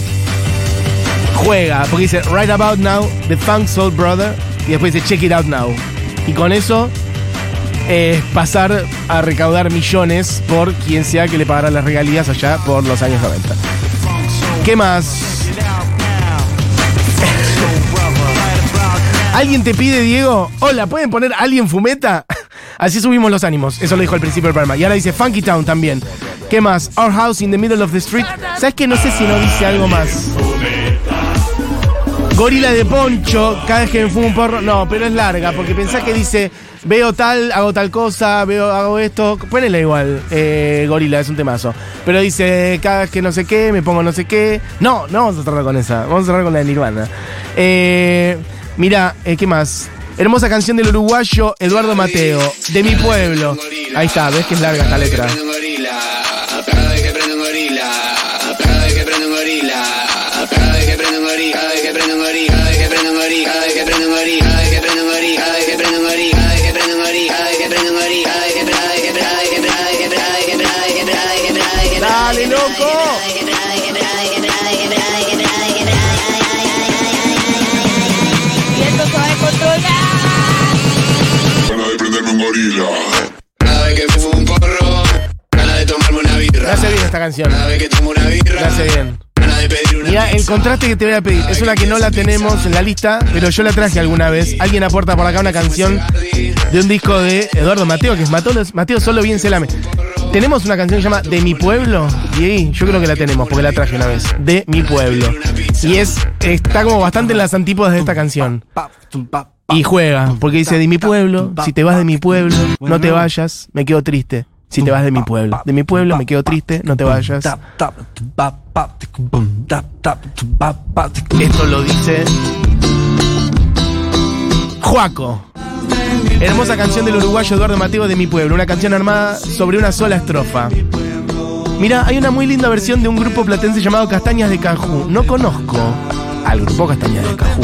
Juega, 1.44 1.84
porque 1.90 2.04
dice 2.04 2.22
Right 2.32 2.48
About 2.48 2.78
Now, 2.78 3.10
The 3.28 3.36
Funk 3.36 3.68
Soul 3.68 3.90
Brother. 3.90 4.36
Y 4.68 4.72
después 4.72 4.94
dice 4.94 5.04
Check 5.08 5.24
It 5.24 5.32
Out 5.32 5.48
Now. 5.48 5.76
Y 6.28 6.34
con 6.34 6.52
eso 6.52 6.92
eh, 7.90 8.22
pasar 8.36 8.86
a 9.08 9.22
recaudar 9.24 9.72
millones 9.72 10.44
por 10.48 10.76
quien 10.76 11.04
sea 11.04 11.28
que 11.28 11.40
le 11.40 11.48
pagará 11.48 11.72
las 11.72 11.84
regalías 11.84 12.30
allá 12.30 12.60
por 12.60 12.86
los 12.86 13.02
años 13.02 13.20
90. 13.20 13.56
¿Qué 14.64 14.76
más? 14.76 15.48
¿Alguien 19.34 19.64
te 19.64 19.74
pide, 19.74 20.02
Diego? 20.02 20.52
Hola, 20.60 20.86
¿pueden 20.86 21.10
poner 21.10 21.34
alguien 21.34 21.68
fumeta? 21.68 22.28
Así 22.84 23.00
subimos 23.00 23.32
los 23.32 23.46
ánimos. 23.46 23.82
Eso 23.82 23.96
lo 23.96 24.02
dijo 24.02 24.14
al 24.16 24.20
principio 24.20 24.50
del 24.50 24.54
programa. 24.54 24.76
Y 24.76 24.84
ahora 24.84 24.96
dice 24.96 25.14
Funky 25.14 25.42
Town 25.42 25.64
también. 25.64 26.02
¿Qué 26.50 26.60
más? 26.60 26.92
Our 26.98 27.14
house 27.14 27.42
in 27.42 27.50
the 27.50 27.58
middle 27.58 27.82
of 27.82 27.92
the 27.94 28.00
street. 28.00 28.26
¿Sabes 28.58 28.76
que 28.76 28.88
No 28.88 28.98
sé 28.98 29.10
si 29.12 29.24
no 29.24 29.40
dice 29.40 29.66
algo 29.66 29.88
más. 29.88 30.28
Gorila 32.36 32.72
de 32.72 32.84
poncho, 32.84 33.58
cada 33.68 33.82
vez 33.82 33.90
que 33.90 34.04
me 34.04 34.10
fumo 34.10 34.28
un 34.28 34.36
porro. 34.36 34.60
No, 34.60 34.86
pero 34.90 35.06
es 35.06 35.14
larga, 35.14 35.54
porque 35.54 35.74
pensás 35.74 36.04
que 36.04 36.14
dice, 36.14 36.52
veo 36.84 37.14
tal, 37.14 37.52
hago 37.52 37.72
tal 37.72 37.90
cosa, 37.90 38.44
veo, 38.44 38.70
hago 38.70 39.00
esto. 39.00 39.38
Ponele 39.50 39.80
igual, 39.80 40.22
eh, 40.30 40.86
gorila, 40.90 41.22
es 41.22 41.30
un 41.30 41.38
temazo. 41.38 41.74
Pero 42.06 42.20
dice, 42.20 42.80
cada 42.84 43.02
vez 43.02 43.12
que 43.12 43.22
no 43.22 43.32
sé 43.32 43.46
qué, 43.46 43.72
me 43.72 43.82
pongo 43.82 44.04
no 44.04 44.12
sé 44.12 44.26
qué. 44.26 44.60
No, 44.82 45.08
no 45.08 45.26
vamos 45.26 45.38
a 45.40 45.44
cerrar 45.44 45.64
con 45.64 45.78
esa, 45.78 46.06
vamos 46.06 46.24
a 46.24 46.26
cerrar 46.26 46.44
con 46.44 46.52
la 46.52 46.60
de 46.60 46.66
Nirvana. 46.66 47.08
Eh, 47.56 48.38
Mira, 48.76 49.16
eh, 49.24 49.38
¿qué 49.38 49.46
más? 49.46 49.90
Hermosa 50.18 50.48
canción 50.48 50.78
del 50.78 50.90
uruguayo 50.90 51.56
Eduardo 51.60 51.96
Mateo, 51.96 52.40
de 52.70 52.84
mi 52.84 52.96
pueblo. 52.96 53.58
Ahí 53.96 54.06
está, 54.06 54.30
ves 54.30 54.46
que 54.46 54.54
es 54.54 54.62
larga 54.62 54.84
esta 54.84 54.98
letra. 54.98 55.28
Dale, 72.00 72.48
loco. 72.48 73.14
Gorila. 82.64 82.90
Cada 83.58 83.86
vez 83.88 84.00
que 84.02 84.14
fumo 84.14 84.38
un 84.38 84.46
porro, 84.46 85.04
ganas 85.52 85.80
de 85.80 85.86
tomarme 85.86 86.20
una 86.20 86.34
Me 86.34 86.40
birra. 86.40 86.74
hace 86.74 86.88
bien 86.88 87.04
esta 87.04 87.20
canción. 87.20 87.52
Cada 87.52 87.68
vez 87.68 87.80
que 87.80 87.90
tomo 87.90 88.10
una 88.12 88.26
birra, 88.28 88.62
Me 88.62 88.68
hace 88.68 88.84
bien. 88.84 89.20
Mira, 90.06 90.30
el 90.32 90.46
contraste 90.46 90.88
que 90.88 90.96
te 90.96 91.06
voy 91.06 91.14
a 91.14 91.22
pedir 91.22 91.44
es 91.50 91.62
una 91.62 91.74
que 91.76 91.88
no 91.88 91.98
la 91.98 92.12
tenemos 92.12 92.66
en 92.66 92.74
la 92.74 92.82
lista, 92.82 93.20
pero 93.32 93.50
yo 93.50 93.64
la 93.64 93.72
traje 93.72 94.00
alguna 94.00 94.30
vez. 94.30 94.56
Alguien 94.60 94.84
aporta 94.84 95.16
por 95.16 95.26
acá 95.26 95.40
una 95.40 95.54
canción 95.54 96.02
de 96.72 96.80
un 96.80 96.88
disco 96.88 97.18
de 97.20 97.50
Eduardo 97.54 97.86
Mateo, 97.86 98.16
que 98.18 98.24
es 98.24 98.30
Mateo, 98.30 98.54
Mateo 98.74 99.00
Solo 99.00 99.22
Bien 99.22 99.40
Selame. 99.40 99.68
Tenemos 100.34 100.66
una 100.66 100.76
canción 100.76 100.98
que 101.00 101.04
se 101.04 101.10
llama 101.10 101.22
De 101.22 101.42
mi 101.42 101.56
pueblo, 101.56 102.08
y 102.40 102.44
ahí 102.44 102.72
yo 102.74 102.86
creo 102.88 103.00
que 103.00 103.08
la 103.08 103.16
tenemos, 103.16 103.48
porque 103.48 103.64
la 103.64 103.72
traje 103.72 103.96
una 103.96 104.08
vez. 104.08 104.24
De 104.40 104.66
mi 104.68 104.82
pueblo. 104.82 105.34
Y 105.82 105.96
es, 105.98 106.18
está 106.42 106.84
como 106.84 107.00
bastante 107.00 107.32
en 107.34 107.38
las 107.38 107.54
antípodas 107.54 107.94
de 107.94 108.00
esta 108.00 108.16
canción. 108.16 108.66
Y 109.70 109.84
juega, 109.84 110.36
porque 110.40 110.58
dice 110.58 110.78
de 110.78 110.88
mi 110.88 110.98
pueblo, 110.98 111.54
si 111.64 111.74
te 111.74 111.84
vas 111.84 111.98
de 111.98 112.04
mi 112.04 112.18
pueblo, 112.18 112.56
no 112.80 113.00
te 113.00 113.12
vayas, 113.12 113.70
me 113.74 113.86
quedo 113.86 114.04
triste. 114.04 114.46
Si 114.70 114.82
te 114.82 114.90
vas 114.92 115.04
de 115.04 115.12
mi 115.12 115.22
pueblo. 115.22 115.62
De 115.66 115.74
mi 115.74 115.84
pueblo, 115.84 116.18
me 116.18 116.26
quedo 116.26 116.44
triste, 116.44 116.82
no 116.84 116.98
te 116.98 117.04
vayas. 117.04 117.46
Esto 121.40 121.66
lo 121.66 121.84
dice 121.84 122.26
Juaco. 124.82 125.46
Hermosa 126.40 126.76
canción 126.76 127.06
del 127.06 127.18
uruguayo 127.18 127.56
Eduardo 127.56 127.78
Mateo 127.78 128.08
de 128.08 128.16
mi 128.16 128.28
pueblo, 128.28 128.56
una 128.56 128.66
canción 128.66 128.94
armada 128.94 129.36
sobre 129.36 129.78
una 129.78 129.92
sola 129.92 130.18
estrofa. 130.18 130.70
Mira, 131.80 132.06
hay 132.06 132.18
una 132.18 132.32
muy 132.32 132.46
linda 132.48 132.68
versión 132.70 133.02
de 133.02 133.10
un 133.10 133.16
grupo 133.16 133.46
platense 133.46 133.82
llamado 133.82 134.08
Castañas 134.08 134.50
de 134.50 134.58
Cajú. 134.58 135.06
No 135.10 135.26
conozco 135.26 135.78
al 136.46 136.62
grupo 136.62 136.88
Castañas 136.88 137.28
de 137.30 137.36
Cajú. 137.36 137.62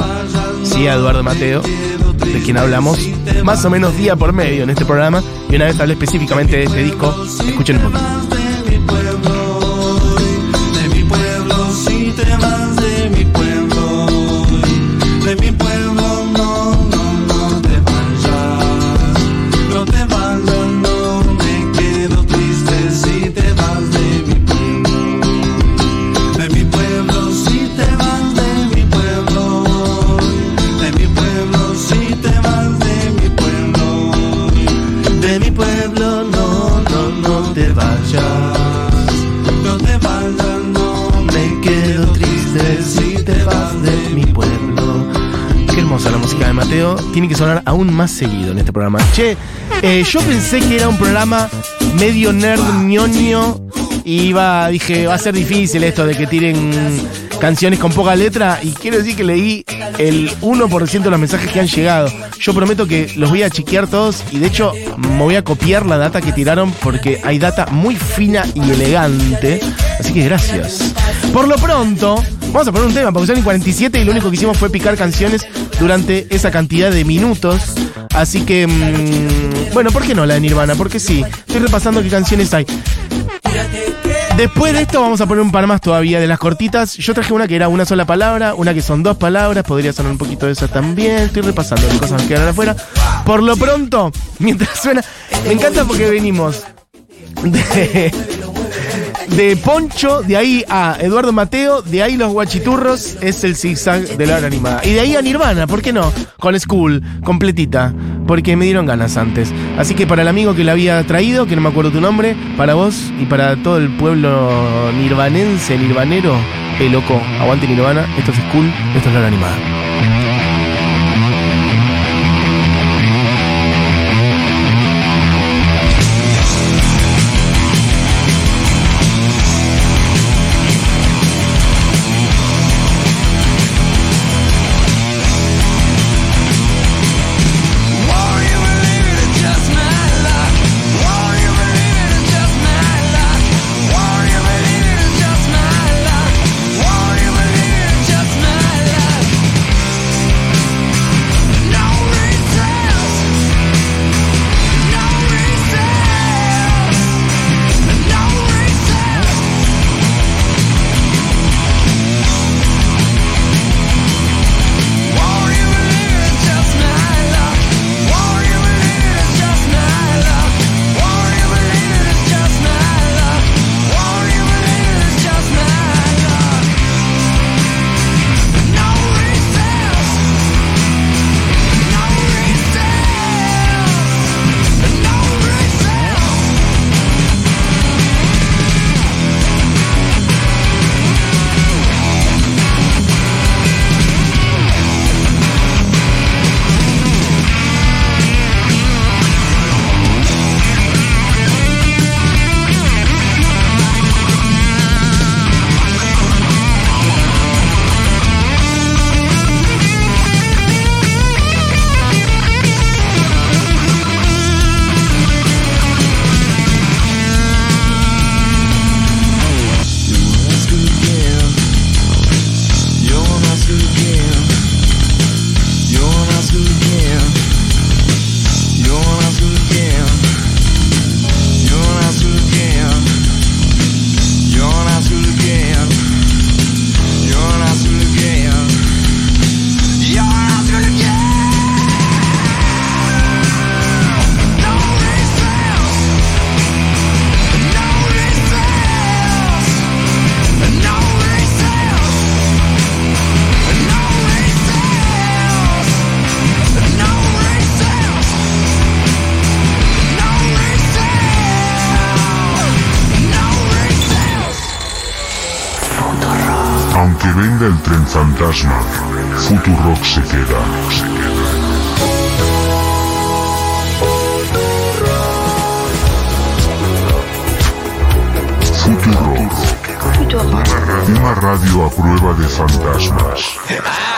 Sí, 0.64 0.88
a 0.88 0.94
Eduardo 0.96 1.24
Mateo, 1.24 1.62
de 1.62 2.42
quien 2.44 2.58
hablamos 2.58 3.00
más 3.44 3.64
o 3.66 3.70
menos 3.70 3.96
día 3.98 4.16
por 4.16 4.34
medio 4.34 4.64
en 4.64 4.70
este 4.70 4.86
programa. 4.86 5.24
Y 5.50 5.56
una 5.56 5.66
vez 5.66 5.80
hablé 5.80 5.94
específicamente 5.94 6.58
de 6.58 6.64
este 6.64 6.84
disco. 6.84 7.16
Escuchen 7.48 7.78
un 7.78 7.92
poquito. 7.92 9.39
Sonar 47.40 47.64
aún 47.66 47.94
más 47.94 48.12
seguido 48.12 48.52
en 48.52 48.60
este 48.60 48.74
programa. 48.74 49.00
Che, 49.14 49.38
eh, 49.82 50.04
yo 50.04 50.20
pensé 50.20 50.60
que 50.60 50.76
era 50.76 50.90
un 50.90 50.98
programa 50.98 51.50
medio 51.98 52.34
nerd 52.34 52.84
ñoño. 52.84 53.56
Y 54.04 54.22
iba, 54.30 54.68
dije, 54.70 55.08
va 55.08 55.14
a 55.14 55.18
ser 55.20 55.36
difícil 55.36 55.84
esto 55.84 56.06
de 56.06 56.16
que 56.16 56.26
tiren 56.26 56.72
canciones 57.40 57.80
con 57.80 57.94
poca 57.94 58.16
letra. 58.16 58.60
Y 58.62 58.72
quiero 58.72 58.98
decir 58.98 59.16
que 59.16 59.24
leí 59.24 59.64
el 59.98 60.32
1% 60.42 61.02
de 61.02 61.10
los 61.10 61.20
mensajes 61.20 61.50
que 61.52 61.60
han 61.60 61.68
llegado. 61.68 62.10
Yo 62.40 62.54
prometo 62.54 62.88
que 62.88 63.12
los 63.16 63.30
voy 63.30 63.44
a 63.44 63.50
chequear 63.50 63.88
todos. 63.88 64.24
Y 64.32 64.40
de 64.40 64.48
hecho, 64.48 64.74
me 64.98 65.18
voy 65.20 65.36
a 65.36 65.44
copiar 65.44 65.86
la 65.86 65.98
data 65.98 66.22
que 66.22 66.34
tiraron 66.34 66.72
porque 66.84 67.22
hay 67.24 67.40
data 67.40 67.68
muy 67.68 67.96
fina 67.96 68.44
y 68.54 68.70
elegante. 68.72 69.62
Así 70.00 70.12
que 70.12 70.26
gracias. 70.26 70.94
Por 71.32 71.48
lo 71.48 71.56
pronto, 71.56 72.22
vamos 72.52 72.68
a 72.68 72.72
poner 72.72 72.88
un 72.88 72.94
tema, 72.94 73.12
porque 73.12 73.28
son 73.28 73.38
en 73.38 73.44
47 73.44 74.02
y 74.02 74.04
lo 74.04 74.12
único 74.12 74.30
que 74.30 74.36
hicimos 74.36 74.58
fue 74.58 74.70
picar 74.70 74.98
canciones 74.98 75.46
durante 75.80 76.28
esa 76.30 76.52
cantidad 76.52 76.92
de 76.92 77.06
minutos. 77.06 77.74
Así 78.14 78.42
que, 78.42 78.68
mm, 78.68 79.74
bueno, 79.74 79.92
¿por 79.92 80.04
qué 80.04 80.16
no 80.16 80.26
la 80.26 80.36
de 80.36 80.42
Nirvana? 80.42 80.76
Porque 80.76 81.00
sí, 81.00 81.24
estoy 81.48 81.62
repasando 81.62 82.02
qué 82.02 82.10
canciones 82.10 82.54
hay. 82.54 82.66
Después 84.40 84.72
de 84.74 84.84
esto 84.84 85.02
vamos 85.02 85.20
a 85.20 85.28
poner 85.28 85.44
un 85.44 85.52
par 85.52 85.68
más 85.68 85.82
todavía 85.82 86.20
de 86.20 86.28
las 86.28 86.40
cortitas. 86.40 86.96
Yo 86.96 87.14
traje 87.14 87.34
una 87.34 87.46
que 87.46 87.58
era 87.58 87.68
una 87.68 87.84
sola 87.84 88.06
palabra, 88.06 88.56
una 88.56 88.74
que 88.74 88.82
son 88.82 89.04
dos 89.04 89.18
palabras, 89.18 89.66
podría 89.66 89.92
sonar 89.92 90.14
un 90.14 90.18
poquito 90.18 90.46
de 90.46 90.54
esa 90.54 90.70
también. 90.70 91.18
Estoy 91.18 91.42
repasando 91.42 91.86
las 91.88 91.98
cosas 91.98 92.22
que 92.22 92.30
quedaron 92.30 92.48
afuera. 92.48 92.76
Por 93.26 93.44
lo 93.44 93.58
pronto, 93.58 94.12
mientras 94.40 94.80
suena, 94.80 95.04
me 95.46 95.52
encanta 95.52 95.84
porque 95.84 96.10
venimos 96.10 96.64
de, 97.44 98.14
de 99.36 99.58
Poncho, 99.58 100.22
de 100.22 100.38
ahí 100.38 100.64
a 100.70 100.98
Eduardo 101.00 101.32
Mateo, 101.32 101.82
de 101.82 102.04
ahí 102.04 102.18
los 102.18 102.32
guachiturros, 102.32 103.18
es 103.22 103.44
el 103.44 103.56
zigzag 103.56 104.18
de 104.18 104.26
la 104.26 104.38
hora 104.38 104.48
animada. 104.48 104.82
Y 104.84 104.94
de 104.94 105.00
ahí 105.02 105.16
a 105.16 105.22
Nirvana, 105.22 105.68
¿por 105.68 105.82
qué 105.82 105.94
no? 105.94 106.12
Con 106.40 106.60
School, 106.60 107.04
completita, 107.24 107.94
porque 108.28 108.56
me 108.56 108.66
dieron 108.66 108.86
ganas 108.86 109.18
antes. 109.18 109.52
Así 109.78 109.94
que 109.94 110.08
para 110.08 110.22
el 110.24 110.28
amigo 110.28 110.56
que 110.56 110.64
la 110.64 110.74
había 110.74 111.06
traído, 111.06 111.46
que 111.46 111.56
no 111.56 111.62
me 111.62 111.70
acuerdo 111.70 111.92
tu 111.92 112.02
nombre, 112.02 112.36
para 112.58 112.74
vos 112.74 112.96
y 113.20 113.26
para 113.26 113.62
todo 113.62 113.78
el 113.78 113.90
pueblo 113.98 114.92
nirvanense, 114.98 115.78
nirvanero, 115.78 116.36
eh, 116.80 116.90
loco, 116.90 117.20
aguante 117.40 117.68
Nirvana, 117.68 118.06
esto 118.18 118.32
es 118.32 118.38
School, 118.38 118.72
esto 118.96 119.10
es 119.10 119.14
la 119.14 119.20
hora 119.20 119.28
animada. 119.28 119.89
Fantasma, 268.50 268.82
Futurock 269.38 270.04
se 270.04 270.22
queda. 270.24 270.60
Futurock, 278.74 279.54
una 281.10 281.34
radio 281.36 281.86
a 281.86 281.90
prueba 281.90 282.34
de 282.34 282.48
fantasmas. 282.48 284.09